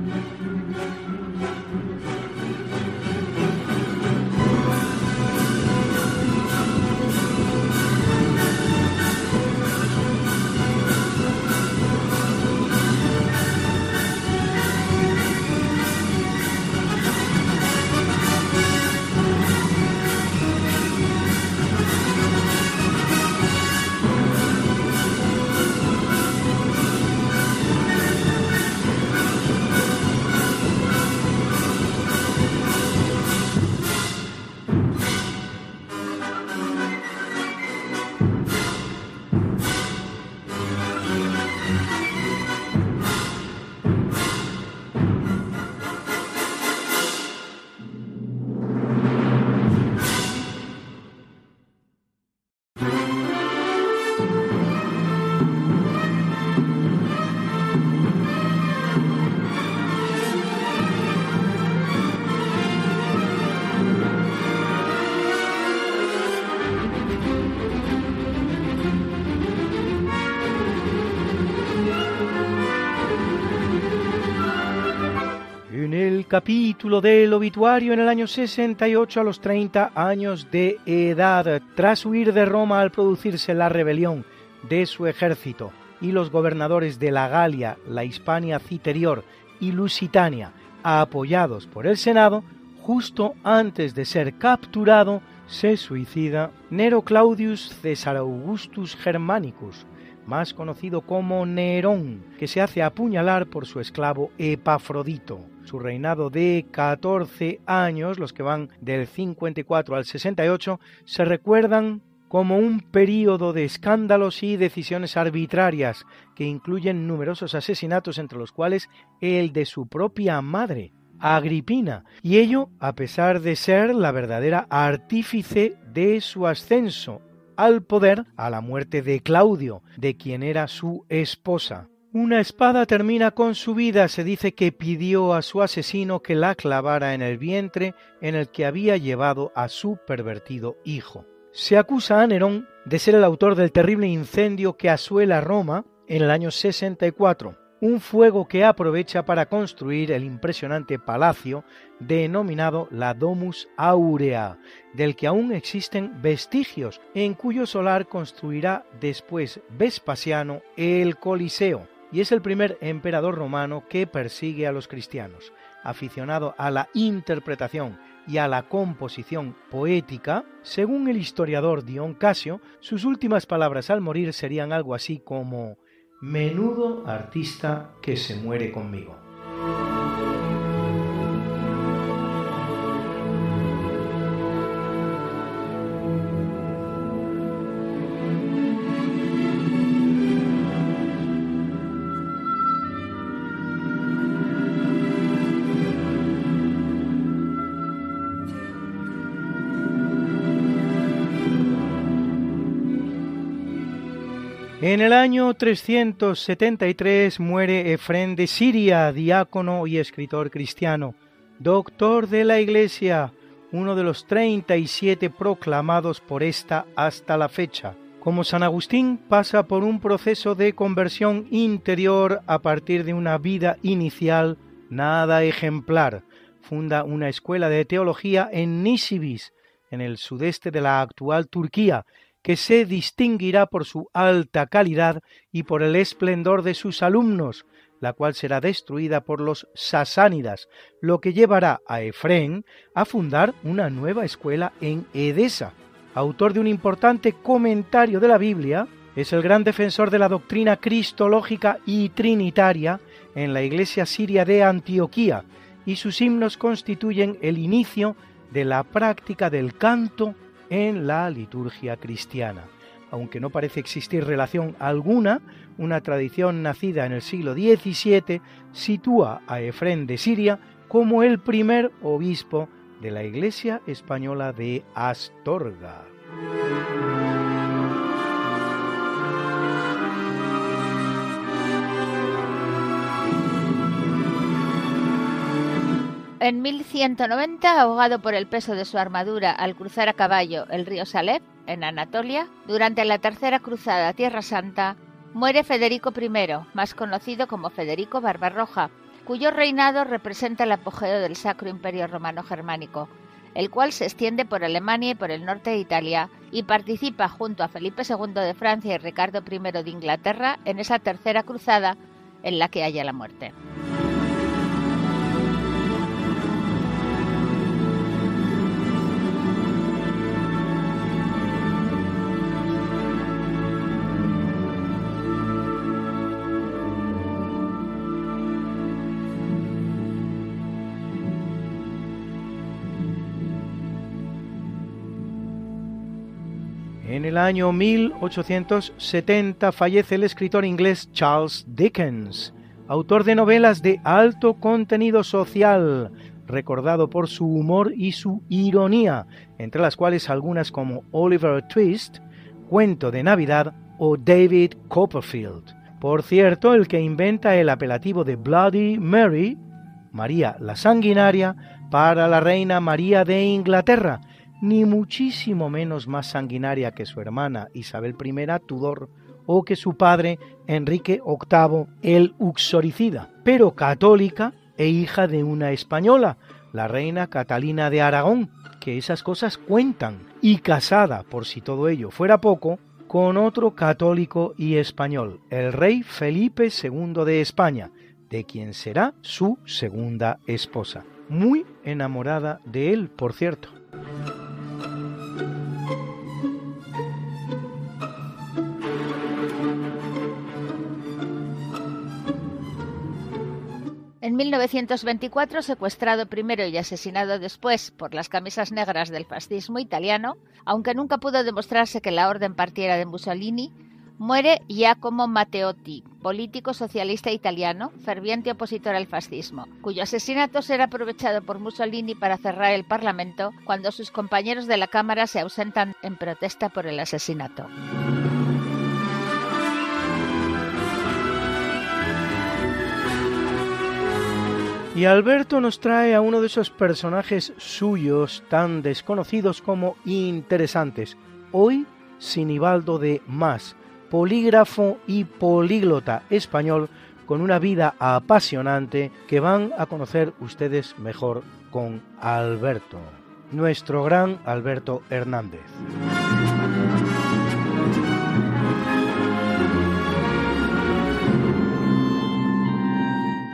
Capítulo 76.35 77.01
del 77.01 77.32
obituario 77.32 77.93
en 77.93 78.01
el 78.01 78.09
año 78.09 78.26
68 78.26 79.20
a 79.20 79.22
los 79.22 79.41
30 79.41 79.93
años 79.95 80.49
de 80.51 80.80
edad, 80.85 81.62
tras 81.76 82.05
huir 82.05 82.32
de 82.32 82.45
Roma 82.45 82.80
al 82.80 82.91
producirse 82.91 83.55
la 83.55 83.68
rebelión 83.68 84.24
de 84.68 84.85
su 84.87 85.07
ejército 85.07 85.70
y 86.01 86.11
los 86.11 86.30
gobernadores 86.30 86.99
de 86.99 87.12
la 87.12 87.28
Galia, 87.28 87.78
la 87.87 88.03
Hispania 88.03 88.59
Citerior 88.59 89.22
y 89.61 89.70
Lusitania, 89.70 90.51
apoyados 90.82 91.68
por 91.68 91.87
el 91.87 91.97
Senado, 91.97 92.43
justo 92.80 93.35
antes 93.45 93.95
de 93.95 94.05
ser 94.05 94.35
capturado, 94.37 95.22
se 95.47 95.76
suicida 95.76 96.51
Nero 96.68 97.03
Claudius 97.03 97.76
César 97.80 98.16
Augustus 98.16 98.97
Germanicus, 98.97 99.87
más 100.26 100.53
conocido 100.53 101.03
como 101.03 101.47
Nerón, 101.47 102.24
que 102.41 102.49
se 102.49 102.61
hace 102.61 102.82
apuñalar 102.82 103.47
por 103.47 103.66
su 103.66 103.78
esclavo 103.78 104.32
Epafrodito 104.37 105.54
su 105.65 105.79
reinado 105.79 106.31
de 106.31 106.67
14 106.71 107.61
años, 107.67 108.19
los 108.19 108.33
que 108.33 108.43
van 108.43 108.71
del 108.81 109.07
54 109.07 109.97
al 109.97 110.05
68, 110.05 110.81
se 111.05 111.25
recuerdan 111.25 112.03
como 112.29 112.59
un 112.59 112.81
período 112.81 113.53
de 113.53 113.65
escándalos 113.65 114.43
y 114.43 114.57
decisiones 114.57 115.17
arbitrarias 115.17 116.05
que 116.35 116.45
incluyen 116.45 117.07
numerosos 117.07 117.55
asesinatos 117.55 118.19
entre 118.19 118.39
los 118.39 118.51
cuales 118.51 118.89
el 119.21 119.53
de 119.53 119.65
su 119.67 119.87
propia 119.87 120.41
madre, 120.41 120.93
Agripina, 121.21 122.05
y 122.23 122.39
ello 122.39 122.71
a 122.81 122.95
pesar 122.95 123.41
de 123.41 123.55
ser 123.57 123.95
la 123.95 124.11
verdadera 124.11 124.67
artífice 124.69 125.77
de 125.93 126.21
su 126.21 126.47
ascenso 126.47 127.23
al 127.57 127.83
poder 127.83 128.25
a 128.37 128.51
la 128.51 128.61
muerte 128.61 129.01
de 129.03 129.21
Claudio, 129.21 129.83
de 129.97 130.17
quien 130.17 130.43
era 130.43 130.67
su 130.67 131.07
esposa. 131.09 131.89
Una 132.17 132.39
espada 132.39 132.87
termina 132.87 133.33
con 133.33 133.57
su 133.57 133.75
vida. 133.75 134.07
Se 134.07 134.23
dice 134.23 134.55
que 134.55 134.71
pidió 134.71 135.35
a 135.35 135.43
su 135.43 135.62
asesino 135.62 136.21
que 136.21 136.37
la 136.37 136.55
clavara 136.55 137.12
en 137.12 137.23
el 137.23 137.39
vientre 137.39 137.97
en 138.21 138.37
el 138.37 138.51
que 138.51 138.67
había 138.67 138.97
llevado 138.97 139.51
a 139.57 139.69
su 139.69 139.99
pervertido 140.07 140.77
hijo. 140.85 141.27
Se 141.51 141.77
acusa 141.77 142.23
a 142.23 142.27
Nerón 142.29 142.69
de 142.85 143.01
ser 143.01 143.17
el 143.17 143.25
autor 143.25 143.57
del 143.57 143.73
terrible 143.73 144.07
incendio 144.07 144.77
que 144.77 144.91
asuela 144.91 145.41
Roma 145.41 145.87
en 146.07 146.23
el 146.23 146.31
año 146.31 146.53
64, 146.53 147.59
un 147.81 147.99
fuego 147.99 148.47
que 148.47 148.65
aprovecha 148.65 149.25
para 149.25 149.47
construir 149.47 150.12
el 150.12 150.23
impresionante 150.23 151.01
palacio 151.01 151.65
denominado 151.99 152.87
la 152.93 153.15
Domus 153.15 153.69
Aurea, 153.77 154.61
del 154.93 155.17
que 155.17 155.27
aún 155.27 155.53
existen 155.53 156.23
vestigios, 156.23 157.01
en 157.12 157.35
cuyo 157.35 157.67
solar 157.67 158.07
construirá 158.07 158.87
después 159.01 159.59
Vespasiano 159.77 160.62
el 160.77 161.17
Coliseo, 161.17 161.89
y 162.15 162.21
es 162.21 162.31
el 162.31 162.43
primer 162.43 162.79
emperador 162.81 163.35
romano 163.35 163.83
que 163.89 164.07
persigue 164.07 164.69
a 164.69 164.73
los 164.73 164.87
cristianos. 164.87 165.53
Aficionado 165.83 166.55
a 166.59 166.71
la 166.71 166.89
interpretación 166.95 167.99
y 168.29 168.37
a 168.37 168.47
la 168.47 168.69
composición 168.69 169.57
poética, 169.69 170.45
según 170.62 171.09
el 171.09 171.17
historiador 171.17 171.85
Dion 171.85 172.15
Casio, 172.15 172.61
sus 172.79 173.05
últimas 173.05 173.47
palabras 173.47 173.91
al 173.91 174.01
morir 174.01 174.33
serían 174.33 174.73
algo 174.73 174.95
así 174.95 175.19
como 175.19 175.77
Menudo 176.21 177.05
artista 177.05 177.91
que 178.01 178.17
se 178.17 178.37
muere 178.37 178.71
conmigo. 178.71 179.24
En 204.95 205.01
el 205.01 205.12
año 205.12 205.53
373 205.55 207.40
muere 207.40 207.92
Efrén 207.92 208.36
de 208.36 208.47
Siria, 208.47 209.12
diácono 209.12 209.88
y 209.88 209.99
escritor 209.99 210.53
cristiano, 210.53 211.16
doctor 211.59 212.28
de 212.28 212.45
la 212.45 212.61
Iglesia, 212.61 213.32
uno 213.72 213.97
de 213.97 214.05
los 214.05 214.24
37 214.28 215.30
proclamados 215.30 216.20
por 216.20 216.45
esta 216.45 216.86
hasta 216.95 217.36
la 217.36 217.49
fecha. 217.49 217.97
Como 218.20 218.45
San 218.45 218.62
Agustín 218.62 219.18
pasa 219.18 219.64
por 219.64 219.82
un 219.82 219.99
proceso 219.99 220.55
de 220.55 220.76
conversión 220.76 221.49
interior 221.51 222.42
a 222.47 222.61
partir 222.61 223.03
de 223.03 223.14
una 223.14 223.36
vida 223.36 223.78
inicial 223.82 224.59
nada 224.90 225.42
ejemplar, 225.42 226.22
funda 226.61 227.03
una 227.03 227.28
escuela 227.28 227.68
de 227.68 227.84
teología 227.84 228.49
en 228.53 228.84
Nisibis, 228.84 229.55
en 229.90 230.01
el 230.01 230.18
sudeste 230.18 230.70
de 230.70 230.82
la 230.82 231.01
actual 231.01 231.49
Turquía, 231.49 232.07
que 232.45 232.57
se 232.57 232.84
distinguirá 232.84 233.66
por 233.66 233.86
su 233.86 234.11
alta 234.12 234.66
calidad 234.66 235.22
y 235.51 235.62
por 235.62 235.82
el 235.82 235.97
esplendor 235.97 236.62
de 236.62 236.74
sus 236.74 237.03
alumnos, 237.03 237.64
la 238.01 238.12
cual 238.12 238.34
será 238.34 238.61
destruida 238.61 239.22
por 239.22 239.40
los 239.40 239.66
sasánidas, 239.74 240.68
lo 241.01 241.22
que 241.22 241.32
llevará 241.32 241.80
a 241.88 242.03
Efrén 242.03 242.66
a 242.95 243.07
fundar 243.07 243.55
una 243.64 243.88
nueva 243.88 244.26
escuela 244.26 244.74
en 244.82 245.07
Edesa. 245.14 245.72
Autor 246.12 246.53
de 246.53 246.61
un 246.61 246.66
importante 246.66 247.32
comentario 247.32 248.20
de 248.20 248.28
la 248.28 248.36
Biblia, 248.36 248.86
es 249.16 249.32
el 249.32 249.40
gran 249.40 249.64
defensor 249.64 250.11
de 250.11 250.18
la 250.18 250.28
doctrina 250.28 250.76
cristológica 250.76 251.78
y 251.86 252.11
trinitaria 252.11 253.01
en 253.34 253.55
la 253.55 253.62
iglesia 253.62 254.05
siria 254.05 254.45
de 254.45 254.62
Antioquía, 254.62 255.45
y 255.86 255.97
sus 255.97 256.20
himnos 256.20 256.59
constituyen 256.59 257.38
el 257.40 257.57
inicio 257.57 258.16
de 258.53 258.66
la 258.66 258.82
práctica 258.82 259.49
del 259.49 259.78
canto 259.78 260.34
en 260.71 261.07
la 261.07 261.31
liturgia 261.31 261.97
cristiana. 261.97 262.65
Aunque 263.11 263.41
no 263.41 263.51
parece 263.51 263.81
existir 263.81 264.25
relación 264.25 264.75
alguna, 264.79 265.41
una 265.79 266.01
tradición 266.01 266.62
nacida 266.62 267.07
en 267.07 267.12
el 267.12 267.23
siglo 267.23 267.55
XVII 267.55 268.41
sitúa 268.73 269.43
a 269.47 269.61
Efrén 269.61 270.07
de 270.07 270.19
Siria 270.19 270.59
como 270.89 271.23
el 271.23 271.39
primer 271.39 271.93
obispo 272.03 272.69
de 273.01 273.11
la 273.11 273.23
Iglesia 273.23 273.83
española 273.87 274.53
de 274.53 274.85
Astorga. 274.95 276.05
En 286.45 286.61
1190, 286.61 287.80
ahogado 287.80 288.18
por 288.18 288.34
el 288.34 288.47
peso 288.47 288.74
de 288.74 288.84
su 288.84 288.99
armadura 288.99 289.51
al 289.51 289.74
cruzar 289.74 290.11
a 290.11 290.12
caballo 290.12 290.66
el 290.68 290.84
río 290.84 291.07
Salep, 291.07 291.42
en 291.66 291.82
Anatolia, 291.82 292.49
durante 292.66 293.03
la 293.07 293.18
Tercera 293.18 293.61
Cruzada 293.61 294.12
Tierra 294.12 294.42
Santa, 294.42 294.97
muere 295.32 295.64
Federico 295.64 296.12
I, 296.20 296.28
más 296.74 296.95
conocido 296.95 297.47
como 297.47 297.70
Federico 297.70 298.20
Barbarroja, 298.20 298.90
cuyo 299.24 299.51
reinado 299.53 300.05
representa 300.05 300.64
el 300.64 300.72
apogeo 300.72 301.18
del 301.20 301.34
Sacro 301.34 301.70
Imperio 301.70 302.07
Romano 302.09 302.42
Germánico, 302.42 303.09
el 303.55 303.70
cual 303.70 303.92
se 303.92 304.05
extiende 304.05 304.45
por 304.45 304.64
Alemania 304.64 305.12
y 305.12 305.14
por 305.14 305.30
el 305.30 305.47
norte 305.47 305.70
de 305.70 305.78
Italia 305.78 306.28
y 306.53 306.64
participa 306.64 307.30
junto 307.30 307.64
a 307.64 307.68
Felipe 307.68 308.03
II 308.07 308.34
de 308.34 308.53
Francia 308.53 308.95
y 308.95 308.99
Ricardo 308.99 309.42
I 309.51 309.82
de 309.82 309.90
Inglaterra 309.90 310.59
en 310.66 310.78
esa 310.78 310.99
tercera 310.99 311.42
cruzada 311.42 311.97
en 312.42 312.59
la 312.59 312.68
que 312.68 312.84
haya 312.84 313.03
la 313.03 313.14
muerte. 313.14 313.55
El 337.35 337.39
año 337.39 337.72
1870 337.72 339.72
fallece 339.72 340.14
el 340.14 340.22
escritor 340.22 340.64
inglés 340.64 341.11
Charles 341.11 341.64
Dickens, 341.66 342.55
autor 342.87 343.24
de 343.24 343.35
novelas 343.35 343.82
de 343.82 344.01
alto 344.05 344.55
contenido 344.55 345.24
social, 345.24 346.12
recordado 346.47 347.11
por 347.11 347.26
su 347.26 347.45
humor 347.45 347.93
y 347.97 348.12
su 348.12 348.41
ironía, 348.49 349.26
entre 349.59 349.82
las 349.82 349.97
cuales 349.97 350.30
algunas 350.30 350.70
como 350.70 351.03
Oliver 351.11 351.66
Twist, 351.66 352.18
Cuento 352.68 353.11
de 353.11 353.24
Navidad 353.24 353.74
o 353.99 354.16
David 354.16 354.74
Copperfield. 354.87 355.74
Por 355.99 356.22
cierto, 356.22 356.72
el 356.72 356.87
que 356.87 357.01
inventa 357.01 357.57
el 357.57 357.68
apelativo 357.68 358.22
de 358.22 358.37
Bloody 358.37 359.01
Mary, 359.01 359.59
María 360.12 360.57
la 360.61 360.76
Sanguinaria, 360.76 361.57
para 361.91 362.28
la 362.28 362.39
reina 362.39 362.78
María 362.78 363.24
de 363.24 363.43
Inglaterra, 363.43 364.20
ni 364.61 364.85
muchísimo 364.85 365.71
menos 365.71 366.07
más 366.09 366.29
sanguinaria 366.29 366.93
que 366.93 367.07
su 367.07 367.21
hermana 367.21 367.69
Isabel 367.75 368.17
I 368.23 368.35
Tudor 368.67 369.09
o 369.47 369.65
que 369.65 369.77
su 369.77 369.97
padre 369.97 370.39
Enrique 370.67 371.21
VIII 371.25 371.87
el 372.03 372.35
Uxoricida, 372.39 373.31
pero 373.45 373.73
católica 373.73 374.55
e 374.77 374.89
hija 374.89 375.27
de 375.27 375.45
una 375.45 375.73
española, 375.73 376.39
la 376.73 376.89
reina 376.89 377.29
Catalina 377.29 377.91
de 377.91 378.03
Aragón, 378.03 378.51
que 378.81 378.99
esas 378.99 379.23
cosas 379.23 379.59
cuentan, 379.59 380.27
y 380.41 380.59
casada, 380.59 381.23
por 381.23 381.47
si 381.47 381.61
todo 381.61 381.89
ello 381.89 382.11
fuera 382.11 382.41
poco, 382.41 382.79
con 383.07 383.37
otro 383.37 383.75
católico 383.75 384.55
y 384.59 384.77
español, 384.77 385.41
el 385.51 385.73
rey 385.73 386.03
Felipe 386.03 386.69
II 386.83 387.25
de 387.25 387.41
España, 387.41 387.91
de 388.29 388.45
quien 388.45 388.75
será 388.75 389.15
su 389.21 389.59
segunda 389.65 390.41
esposa. 390.47 391.05
Muy 391.29 391.65
enamorada 391.85 392.61
de 392.65 392.93
él, 392.93 393.09
por 393.09 393.33
cierto. 393.33 393.69
En 404.35 404.39
1924, 404.39 405.62
secuestrado 405.62 406.26
primero 406.26 406.66
y 406.66 406.76
asesinado 406.76 407.39
después 407.39 407.93
por 407.93 408.14
las 408.14 408.28
camisas 408.28 408.72
negras 408.72 409.09
del 409.09 409.26
fascismo 409.26 409.78
italiano, 409.78 410.35
aunque 410.64 410.93
nunca 410.93 411.18
pudo 411.18 411.45
demostrarse 411.45 412.01
que 412.01 412.11
la 412.11 412.28
orden 412.28 412.57
partiera 412.57 412.97
de 412.97 413.07
Mussolini, 413.07 413.70
muere 414.18 414.61
Giacomo 414.66 415.28
Matteotti, 415.28 416.03
político 416.20 416.74
socialista 416.74 417.30
italiano, 417.30 417.93
ferviente 418.05 418.51
opositor 418.51 418.97
al 418.97 419.07
fascismo, 419.07 419.68
cuyo 419.82 420.03
asesinato 420.03 420.62
será 420.62 420.87
aprovechado 420.87 421.41
por 421.41 421.61
Mussolini 421.61 422.16
para 422.16 422.37
cerrar 422.37 422.72
el 422.72 422.82
Parlamento 422.82 423.53
cuando 423.64 423.93
sus 423.93 424.11
compañeros 424.11 424.66
de 424.66 424.78
la 424.78 424.89
Cámara 424.89 425.28
se 425.28 425.39
ausentan 425.39 425.95
en 426.03 426.16
protesta 426.16 426.70
por 426.70 426.89
el 426.89 426.99
asesinato. 426.99 427.68
Y 434.97 435.07
Alberto 435.07 435.61
nos 435.61 435.80
trae 435.80 436.14
a 436.14 436.20
uno 436.20 436.40
de 436.40 436.47
esos 436.47 436.70
personajes 436.70 437.53
suyos 437.57 438.45
tan 438.49 438.80
desconocidos 438.80 439.61
como 439.61 439.97
interesantes. 440.05 441.16
Hoy, 441.51 441.84
Sinibaldo 442.18 443.01
de 443.01 443.20
Más, 443.26 443.74
polígrafo 444.09 444.99
y 445.09 445.24
políglota 445.24 446.22
español 446.30 446.88
con 447.26 447.40
una 447.40 447.59
vida 447.59 447.97
apasionante 447.99 449.11
que 449.26 449.40
van 449.40 449.72
a 449.76 449.86
conocer 449.86 450.32
ustedes 450.38 450.97
mejor 450.97 451.42
con 451.72 452.01
Alberto, 452.20 453.01
nuestro 453.51 454.05
gran 454.05 454.38
Alberto 454.45 455.03
Hernández. 455.11 455.62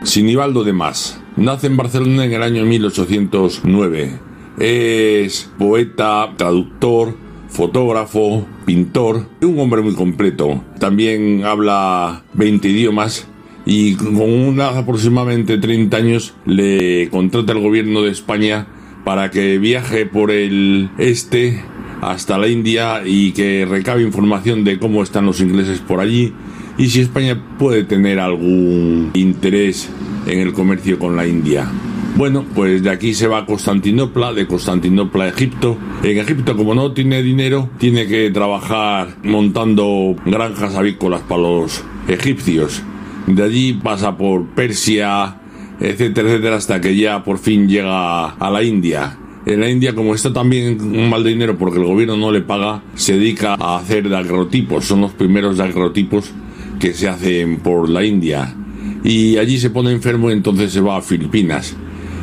Sinibaldo 0.05 0.65
de 0.65 0.73
Más 0.73 1.23
Nace 1.41 1.69
en 1.69 1.79
Barcelona 1.79 2.27
en 2.27 2.35
el 2.35 2.43
año 2.43 2.67
1809. 2.67 4.19
Es 4.59 5.51
poeta, 5.59 6.35
traductor, 6.37 7.17
fotógrafo, 7.49 8.47
pintor, 8.67 9.27
un 9.41 9.59
hombre 9.59 9.81
muy 9.81 9.95
completo. 9.95 10.63
También 10.79 11.45
habla 11.47 12.25
20 12.35 12.69
idiomas 12.69 13.27
y 13.65 13.95
con 13.95 14.21
unas 14.21 14.77
aproximadamente 14.77 15.57
30 15.57 15.97
años 15.97 16.35
le 16.45 17.09
contrata 17.09 17.55
el 17.55 17.61
gobierno 17.61 18.03
de 18.03 18.11
España 18.11 18.67
para 19.07 19.31
que 19.31 19.57
viaje 19.57 20.05
por 20.05 20.31
el 20.31 20.91
este 20.99 21.65
hasta 22.03 22.37
la 22.37 22.49
India 22.49 23.01
y 23.07 23.33
que 23.33 23.65
recabe 23.65 24.03
información 24.03 24.63
de 24.63 24.79
cómo 24.79 25.03
están 25.03 25.25
los 25.25 25.41
ingleses 25.41 25.79
por 25.79 26.01
allí 26.01 26.35
y 26.77 26.89
si 26.89 27.01
España 27.01 27.43
puede 27.59 27.85
tener 27.85 28.21
algún 28.21 29.11
interés 29.15 29.91
en 30.27 30.39
el 30.41 30.53
comercio 30.53 30.99
con 30.99 31.17
la 31.17 31.27
India. 31.27 31.71
Bueno, 32.17 32.45
pues 32.55 32.83
de 32.83 32.91
aquí 32.91 33.15
se 33.15 33.29
va 33.29 33.39
a 33.39 33.47
Constantinopla, 33.47 34.33
de 34.33 34.47
Constantinopla 34.47 35.25
a 35.25 35.29
Egipto. 35.29 35.79
En 36.03 36.19
Egipto, 36.19 36.57
como 36.57 36.75
no 36.75 36.93
tiene 36.93 37.23
dinero, 37.23 37.71
tiene 37.79 38.07
que 38.07 38.31
trabajar 38.31 39.17
montando 39.23 40.17
granjas 40.27 40.75
avícolas 40.75 41.23
para 41.23 41.43
los 41.43 41.83
egipcios. 42.09 42.83
De 43.27 43.43
allí 43.43 43.73
pasa 43.75 44.19
por 44.19 44.47
Persia, 44.49 45.41
etcétera, 45.79 46.31
etcétera, 46.31 46.57
hasta 46.57 46.81
que 46.81 46.97
ya 46.97 47.23
por 47.25 47.39
fin 47.39 47.69
llega 47.69 48.27
a 48.27 48.51
la 48.51 48.63
India. 48.63 49.17
En 49.47 49.61
la 49.61 49.71
India, 49.71 49.95
como 49.95 50.15
está 50.15 50.33
también 50.33 50.79
un 50.81 51.09
mal 51.09 51.25
dinero 51.25 51.57
porque 51.57 51.79
el 51.79 51.87
gobierno 51.87 52.17
no 52.17 52.31
le 52.31 52.43
paga, 52.43 52.83
se 52.95 53.15
dedica 53.15 53.55
a 53.55 53.79
hacer 53.79 54.11
dagrotipos. 54.11 54.85
Son 54.85 55.01
los 55.01 55.13
primeros 55.13 55.57
dagrotipos 55.57 56.31
que 56.79 56.93
se 56.93 57.09
hacen 57.09 57.61
por 57.61 57.89
la 57.89 58.05
India 58.05 58.57
y 59.05 59.37
allí 59.39 59.59
se 59.59 59.71
pone 59.71 59.93
enfermo 59.93 60.31
entonces 60.31 60.73
se 60.73 60.81
va 60.81 60.97
a 60.97 61.03
Filipinas. 61.03 61.75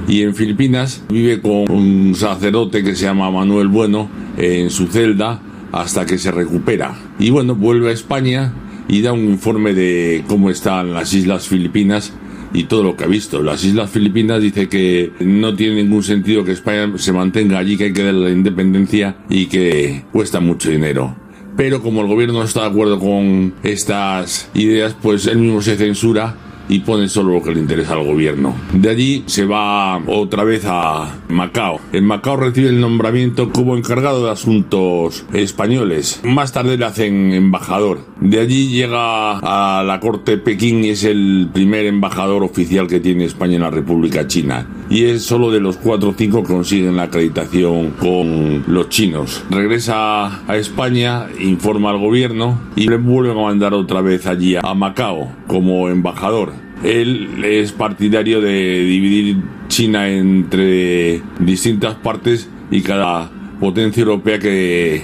Y 0.07 0.21
en 0.21 0.35
Filipinas 0.35 1.03
vive 1.09 1.41
con 1.41 1.69
un 1.69 2.15
sacerdote 2.15 2.83
que 2.83 2.95
se 2.95 3.05
llama 3.05 3.29
Manuel 3.29 3.67
Bueno 3.67 4.09
en 4.37 4.69
su 4.69 4.87
celda 4.87 5.41
hasta 5.71 6.05
que 6.05 6.17
se 6.17 6.31
recupera. 6.31 6.95
Y 7.19 7.29
bueno, 7.29 7.55
vuelve 7.55 7.89
a 7.89 7.93
España 7.93 8.53
y 8.87 9.01
da 9.01 9.11
un 9.11 9.25
informe 9.25 9.73
de 9.73 10.23
cómo 10.27 10.49
están 10.49 10.93
las 10.93 11.13
islas 11.13 11.47
Filipinas 11.47 12.13
y 12.53 12.63
todo 12.65 12.83
lo 12.83 12.95
que 12.95 13.03
ha 13.03 13.07
visto. 13.07 13.41
Las 13.41 13.65
Islas 13.65 13.89
Filipinas 13.89 14.41
dice 14.41 14.69
que 14.69 15.11
no 15.19 15.55
tiene 15.55 15.83
ningún 15.83 16.03
sentido 16.03 16.45
que 16.45 16.53
España 16.53 16.91
se 16.97 17.11
mantenga 17.11 17.59
allí, 17.59 17.77
que 17.77 17.85
hay 17.85 17.93
que 17.93 18.03
darle 18.03 18.29
la 18.29 18.31
independencia 18.31 19.17
y 19.29 19.47
que 19.47 20.05
cuesta 20.11 20.39
mucho 20.39 20.69
dinero. 20.69 21.15
Pero 21.57 21.81
como 21.81 22.01
el 22.01 22.07
gobierno 22.07 22.35
no 22.35 22.43
está 22.43 22.61
de 22.61 22.67
acuerdo 22.67 22.99
con 22.99 23.53
estas 23.63 24.49
ideas, 24.53 24.95
pues 25.01 25.27
él 25.27 25.39
mismo 25.39 25.61
se 25.61 25.75
censura 25.75 26.37
y 26.69 26.79
pone 26.79 27.07
solo 27.07 27.33
lo 27.33 27.43
que 27.43 27.53
le 27.53 27.59
interesa 27.59 27.93
al 27.93 28.05
gobierno. 28.05 28.55
De 28.73 28.89
allí 28.89 29.23
se 29.25 29.45
va 29.45 29.97
otra 30.07 30.43
vez 30.43 30.63
a 30.65 31.19
Macao. 31.29 31.79
En 31.93 32.05
Macao 32.05 32.37
recibe 32.37 32.69
el 32.69 32.79
nombramiento 32.79 33.51
como 33.51 33.77
encargado 33.77 34.25
de 34.25 34.31
asuntos 34.31 35.25
españoles. 35.33 36.21
Más 36.23 36.51
tarde 36.51 36.77
le 36.77 36.85
hacen 36.85 37.33
embajador. 37.33 38.05
De 38.19 38.39
allí 38.39 38.69
llega 38.69 39.37
a 39.39 39.83
la 39.83 39.99
corte 39.99 40.31
de 40.31 40.37
Pekín 40.37 40.83
y 40.83 40.89
es 40.89 41.03
el 41.03 41.49
primer 41.53 41.85
embajador 41.85 42.43
oficial 42.43 42.87
que 42.87 42.99
tiene 42.99 43.25
España 43.25 43.55
en 43.55 43.61
la 43.61 43.69
República 43.69 44.27
China. 44.27 44.67
Y 44.89 45.05
es 45.05 45.23
solo 45.23 45.51
de 45.51 45.59
los 45.59 45.77
cuatro 45.77 46.09
o 46.09 46.13
cinco 46.17 46.43
que 46.43 46.53
consiguen 46.53 46.95
la 46.95 47.03
acreditación 47.03 47.91
con 47.91 48.63
los 48.67 48.89
chinos. 48.89 49.43
Regresa 49.49 50.47
a 50.47 50.57
España, 50.57 51.27
informa 51.39 51.91
al 51.91 51.99
gobierno 51.99 52.59
y 52.75 52.87
le 52.87 52.97
vuelven 52.97 53.37
a 53.37 53.41
mandar 53.41 53.73
otra 53.73 54.01
vez 54.01 54.25
allí 54.27 54.55
a 54.55 54.73
Macao 54.73 55.31
como 55.47 55.89
embajador 55.89 56.56
Él 56.83 57.43
es 57.43 57.71
partidario 57.71 58.41
de 58.41 58.79
dividir 58.81 59.37
China 59.67 60.09
entre 60.09 61.21
distintas 61.39 61.95
partes 61.95 62.49
y 62.71 62.81
cada 62.81 63.29
potencia 63.59 64.01
europea 64.01 64.39
que 64.39 65.03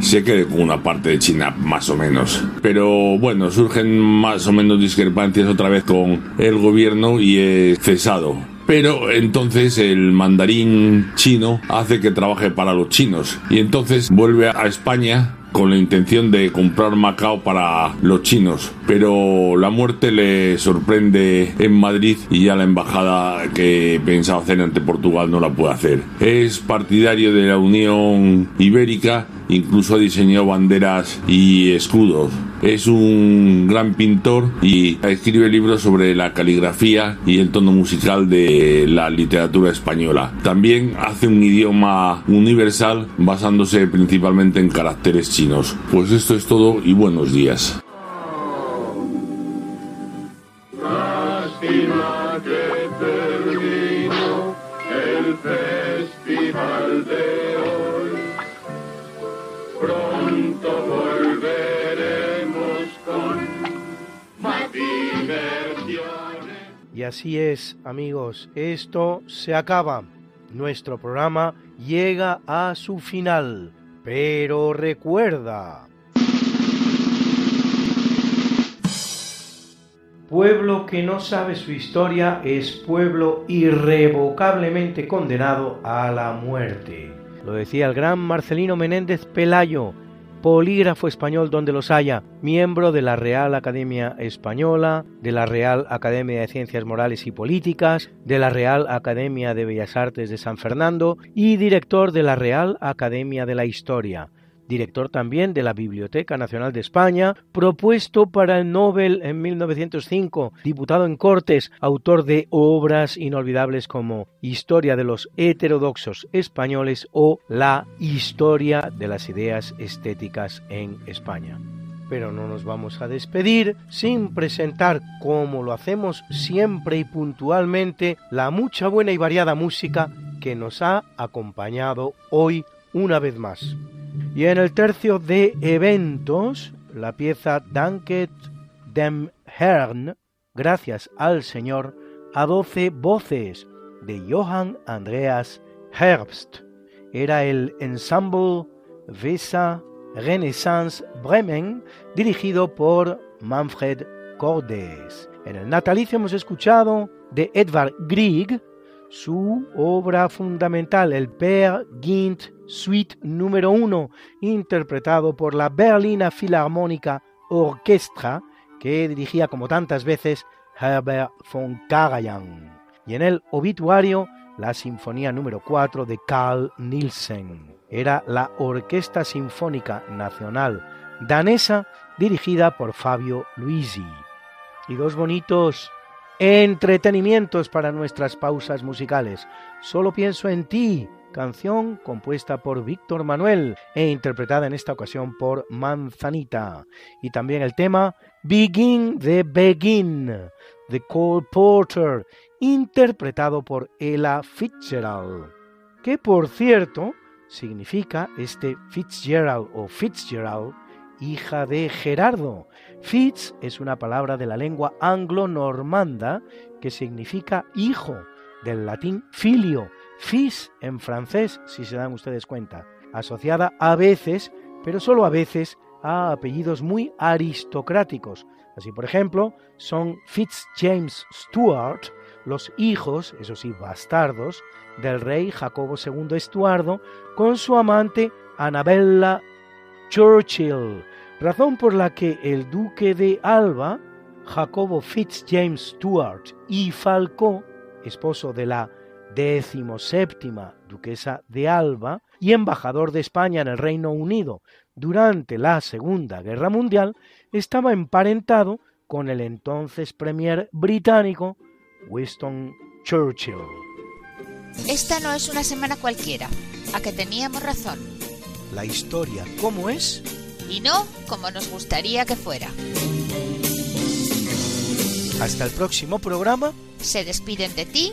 se 0.00 0.24
quede 0.24 0.46
con 0.46 0.60
una 0.60 0.82
parte 0.82 1.10
de 1.10 1.18
China 1.18 1.54
más 1.56 1.88
o 1.90 1.96
menos. 1.96 2.44
Pero 2.60 3.18
bueno, 3.18 3.50
surgen 3.50 3.98
más 3.98 4.46
o 4.46 4.52
menos 4.52 4.80
discrepancias 4.80 5.48
otra 5.48 5.68
vez 5.68 5.84
con 5.84 6.20
el 6.38 6.58
gobierno 6.58 7.20
y 7.20 7.38
es 7.38 7.78
cesado. 7.80 8.36
Pero 8.66 9.10
entonces 9.10 9.78
el 9.78 10.12
mandarín 10.12 11.10
chino 11.16 11.60
hace 11.68 12.00
que 12.00 12.10
trabaje 12.10 12.50
para 12.50 12.72
los 12.72 12.88
chinos 12.88 13.38
y 13.50 13.58
entonces 13.58 14.08
vuelve 14.10 14.48
a 14.48 14.66
España 14.66 15.36
con 15.52 15.70
la 15.70 15.76
intención 15.76 16.30
de 16.30 16.50
comprar 16.50 16.96
Macao 16.96 17.42
para 17.42 17.94
los 18.02 18.22
chinos, 18.22 18.72
pero 18.86 19.56
la 19.56 19.70
muerte 19.70 20.10
le 20.10 20.58
sorprende 20.58 21.54
en 21.58 21.72
Madrid 21.72 22.16
y 22.30 22.44
ya 22.44 22.56
la 22.56 22.64
embajada 22.64 23.50
que 23.54 24.00
pensaba 24.04 24.42
hacer 24.42 24.60
ante 24.60 24.80
Portugal 24.80 25.30
no 25.30 25.40
la 25.40 25.50
puede 25.50 25.74
hacer. 25.74 26.02
Es 26.20 26.58
partidario 26.58 27.32
de 27.32 27.46
la 27.46 27.58
Unión 27.58 28.48
Ibérica, 28.58 29.26
incluso 29.48 29.94
ha 29.94 29.98
diseñado 29.98 30.46
banderas 30.46 31.20
y 31.28 31.72
escudos. 31.72 32.32
Es 32.62 32.86
un 32.86 33.66
gran 33.66 33.94
pintor 33.94 34.48
y 34.62 34.96
escribe 35.02 35.48
libros 35.48 35.82
sobre 35.82 36.14
la 36.14 36.32
caligrafía 36.32 37.18
y 37.26 37.38
el 37.38 37.50
tono 37.50 37.72
musical 37.72 38.28
de 38.28 38.86
la 38.88 39.10
literatura 39.10 39.72
española. 39.72 40.32
También 40.44 40.94
hace 40.96 41.26
un 41.26 41.42
idioma 41.42 42.22
universal 42.28 43.08
basándose 43.18 43.88
principalmente 43.88 44.60
en 44.60 44.68
caracteres 44.68 45.30
chinos. 45.30 45.76
Pues 45.90 46.12
esto 46.12 46.36
es 46.36 46.46
todo 46.46 46.80
y 46.84 46.92
buenos 46.92 47.32
días. 47.32 47.81
Y 67.02 67.04
así 67.04 67.36
es, 67.36 67.76
amigos, 67.82 68.48
esto 68.54 69.24
se 69.26 69.56
acaba. 69.56 70.04
Nuestro 70.54 70.98
programa 70.98 71.52
llega 71.84 72.38
a 72.46 72.74
su 72.76 73.00
final. 73.00 73.72
Pero 74.04 74.72
recuerda... 74.72 75.88
Pueblo 80.28 80.86
que 80.86 81.02
no 81.02 81.18
sabe 81.18 81.56
su 81.56 81.72
historia 81.72 82.40
es 82.44 82.70
pueblo 82.70 83.46
irrevocablemente 83.48 85.08
condenado 85.08 85.80
a 85.82 86.08
la 86.12 86.34
muerte. 86.34 87.12
Lo 87.44 87.54
decía 87.54 87.86
el 87.86 87.94
gran 87.94 88.20
Marcelino 88.20 88.76
Menéndez 88.76 89.26
Pelayo, 89.26 89.92
polígrafo 90.42 91.06
español 91.06 91.50
donde 91.50 91.72
los 91.72 91.92
haya, 91.92 92.24
miembro 92.42 92.90
de 92.90 93.00
la 93.00 93.14
Real 93.14 93.54
Academia 93.54 94.16
Española, 94.18 95.04
de 95.22 95.30
la 95.30 95.46
Real 95.46 95.86
Academia 95.88 96.40
de 96.40 96.48
Ciencias 96.48 96.84
Morales 96.84 97.28
y 97.28 97.30
Políticas, 97.30 98.10
de 98.24 98.40
la 98.40 98.50
Real 98.50 98.86
Academia 98.88 99.54
de 99.54 99.64
Bellas 99.64 99.96
Artes 99.96 100.30
de 100.30 100.38
San 100.38 100.58
Fernando 100.58 101.16
y 101.34 101.56
director 101.56 102.10
de 102.10 102.24
la 102.24 102.34
Real 102.34 102.76
Academia 102.80 103.46
de 103.46 103.54
la 103.54 103.66
Historia 103.66 104.30
director 104.68 105.08
también 105.08 105.54
de 105.54 105.62
la 105.62 105.72
Biblioteca 105.72 106.36
Nacional 106.36 106.72
de 106.72 106.80
España, 106.80 107.34
propuesto 107.52 108.26
para 108.26 108.58
el 108.58 108.72
Nobel 108.72 109.20
en 109.22 109.42
1905, 109.42 110.52
diputado 110.64 111.06
en 111.06 111.16
Cortes, 111.16 111.72
autor 111.80 112.24
de 112.24 112.46
obras 112.50 113.16
inolvidables 113.16 113.88
como 113.88 114.28
Historia 114.40 114.96
de 114.96 115.04
los 115.04 115.28
heterodoxos 115.36 116.28
españoles 116.32 117.08
o 117.12 117.38
La 117.48 117.86
Historia 117.98 118.90
de 118.96 119.08
las 119.08 119.28
ideas 119.28 119.74
estéticas 119.78 120.62
en 120.68 120.98
España. 121.06 121.58
Pero 122.08 122.30
no 122.30 122.46
nos 122.46 122.64
vamos 122.64 123.00
a 123.00 123.08
despedir 123.08 123.76
sin 123.88 124.34
presentar, 124.34 125.00
como 125.20 125.62
lo 125.62 125.72
hacemos 125.72 126.24
siempre 126.30 126.98
y 126.98 127.04
puntualmente, 127.04 128.18
la 128.30 128.50
mucha 128.50 128.88
buena 128.88 129.12
y 129.12 129.16
variada 129.16 129.54
música 129.54 130.10
que 130.40 130.54
nos 130.54 130.82
ha 130.82 131.04
acompañado 131.16 132.14
hoy 132.30 132.64
una 132.92 133.18
vez 133.18 133.38
más. 133.38 133.76
Y 134.34 134.44
en 134.46 134.58
el 134.58 134.72
tercio 134.72 135.18
de 135.18 135.54
eventos, 135.60 136.72
la 136.94 137.16
pieza 137.16 137.60
Danket 137.72 138.30
dem 138.92 139.30
Herrn, 139.58 140.16
Gracias 140.54 141.08
al 141.16 141.42
Señor, 141.42 141.96
a 142.34 142.44
doce 142.44 142.90
voces, 142.90 143.66
de 144.02 144.20
Johann 144.28 144.78
Andreas 144.86 145.62
Herbst. 145.98 146.60
Era 147.14 147.44
el 147.44 147.74
ensemble 147.80 148.66
Vesa 149.22 149.82
Renaissance 150.14 151.02
Bremen, 151.22 151.82
dirigido 152.14 152.74
por 152.74 153.18
Manfred 153.40 154.02
Cordes. 154.36 155.28
En 155.46 155.56
el 155.56 155.68
natalicio 155.68 156.16
hemos 156.16 156.34
escuchado 156.34 157.08
de 157.30 157.50
Edvard 157.54 157.94
Grieg 158.08 158.60
su 159.08 159.66
obra 159.74 160.28
fundamental, 160.28 161.12
el 161.12 161.28
Per 161.28 161.86
Gint 162.00 162.44
Suite 162.72 163.18
número 163.22 163.70
1, 163.70 164.10
interpretado 164.40 165.36
por 165.36 165.54
la 165.54 165.68
Berlina 165.68 166.30
Philharmonica 166.30 167.22
Orchestra, 167.50 168.42
que 168.80 169.08
dirigía 169.08 169.46
como 169.46 169.68
tantas 169.68 170.04
veces 170.04 170.46
Herbert 170.80 171.32
von 171.52 171.82
Karajan. 171.86 172.80
Y 173.06 173.14
en 173.14 173.20
el 173.20 173.42
obituario, 173.50 174.26
la 174.56 174.72
Sinfonía 174.72 175.32
número 175.32 175.60
4 175.60 176.06
de 176.06 176.18
Carl 176.26 176.72
Nielsen. 176.78 177.76
Era 177.90 178.24
la 178.26 178.50
Orquesta 178.58 179.22
Sinfónica 179.22 180.04
Nacional 180.08 180.82
danesa 181.20 181.86
dirigida 182.18 182.78
por 182.78 182.94
Fabio 182.94 183.44
Luisi. 183.56 184.06
Y 184.88 184.94
dos 184.94 185.14
bonitos 185.14 185.90
entretenimientos 186.38 187.68
para 187.68 187.92
nuestras 187.92 188.34
pausas 188.34 188.82
musicales. 188.82 189.46
Solo 189.80 190.12
pienso 190.12 190.48
en 190.48 190.64
ti, 190.64 191.08
canción 191.32 191.96
compuesta 191.96 192.62
por 192.62 192.84
Víctor 192.84 193.24
Manuel 193.24 193.76
e 193.94 194.08
interpretada 194.08 194.66
en 194.66 194.74
esta 194.74 194.92
ocasión 194.92 195.36
por 195.36 195.66
Manzanita. 195.70 196.84
Y 197.22 197.30
también 197.30 197.62
el 197.62 197.74
tema 197.74 198.14
Begin 198.42 199.18
the 199.18 199.42
Begin 199.42 200.26
de 200.88 201.00
Cole 201.08 201.46
Porter, 201.50 202.26
interpretado 202.60 203.62
por 203.62 203.90
Ella 203.98 204.42
Fitzgerald, 204.42 205.50
que 206.02 206.18
por 206.18 206.48
cierto 206.48 207.14
significa 207.48 208.28
este 208.38 208.76
Fitzgerald 208.90 209.68
o 209.74 209.88
Fitzgerald, 209.88 210.74
hija 211.20 211.66
de 211.66 211.88
Gerardo. 211.88 212.68
Fitz 213.00 213.54
es 213.60 213.80
una 213.80 213.96
palabra 213.98 214.36
de 214.36 214.46
la 214.46 214.56
lengua 214.56 214.94
anglo-normanda 215.00 216.42
que 216.80 216.90
significa 216.90 217.64
hijo, 217.74 218.16
del 218.64 218.86
latín 218.86 219.24
filio, 219.32 219.90
fils 220.22 220.72
en 220.80 221.00
francés, 221.00 221.60
si 221.66 221.84
se 221.84 221.96
dan 221.96 222.12
ustedes 222.12 222.46
cuenta, 222.46 222.86
asociada 223.12 223.72
a 223.80 223.96
veces, 223.96 224.52
pero 224.84 225.00
solo 225.00 225.24
a 225.24 225.30
veces, 225.30 225.76
a 226.02 226.30
apellidos 226.30 226.80
muy 226.80 227.12
aristocráticos. 227.18 228.46
Así, 228.76 228.92
por 228.92 229.04
ejemplo, 229.04 229.52
son 229.76 230.16
Fitz 230.26 230.64
James 230.76 231.26
Stuart, 231.32 232.06
los 232.44 232.72
hijos, 232.76 233.34
eso 233.40 233.56
sí, 233.56 233.72
bastardos, 233.80 234.62
del 235.02 235.20
rey 235.20 235.50
Jacobo 235.50 235.96
II 235.96 236.36
Estuardo, 236.36 237.00
con 237.34 237.56
su 237.56 237.76
amante 237.76 238.30
Annabella 238.58 239.42
Churchill, 240.08 241.04
razón 241.40 241.76
por 241.76 241.94
la 241.94 242.14
que 242.14 242.38
el 242.44 242.70
duque 242.70 243.14
de 243.14 243.40
Alba, 243.42 243.98
Jacobo 244.46 245.00
Fitzjames 245.00 245.96
Stuart 245.96 246.50
y 246.68 246.92
Falcó, 246.92 247.64
esposo 248.04 248.52
de 248.52 248.66
la 248.66 249.01
decimoséptima 249.34 250.74
duquesa 250.88 251.42
de 251.48 251.68
Alba 251.68 252.22
y 252.40 252.52
embajador 252.52 253.12
de 253.12 253.20
España 253.20 253.62
en 253.62 253.68
el 253.68 253.78
Reino 253.78 254.10
Unido 254.12 254.62
durante 254.94 255.58
la 255.58 255.80
Segunda 255.80 256.42
Guerra 256.42 256.68
Mundial, 256.68 257.14
estaba 257.52 257.92
emparentado 257.92 258.80
con 259.06 259.28
el 259.28 259.40
entonces 259.40 260.12
premier 260.12 260.68
británico 260.72 261.56
Winston 262.08 262.72
Churchill. 263.04 263.54
Esta 264.88 265.20
no 265.20 265.32
es 265.32 265.48
una 265.48 265.64
semana 265.64 265.96
cualquiera, 265.96 266.48
a 266.94 267.00
que 267.00 267.12
teníamos 267.12 267.62
razón, 267.62 267.98
La 268.74 268.84
historia, 268.84 269.44
¿cómo 269.60 269.88
es? 269.90 270.22
y 270.70 270.80
no 270.80 271.06
como 271.28 271.50
nos 271.50 271.68
gustaría 271.70 272.24
que 272.24 272.36
fuera. 272.36 272.68
Hasta 275.42 275.64
el 275.64 275.70
próximo 275.72 276.18
programa, 276.18 276.72
Se 277.00 277.24
despiden 277.24 277.74
de 277.74 277.84
ti 277.84 278.12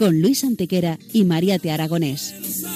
con 0.00 0.22
Luis 0.22 0.44
Antequera 0.44 0.98
y 1.12 1.24
María 1.24 1.58
Te 1.58 1.70
Aragonés. 1.70 2.69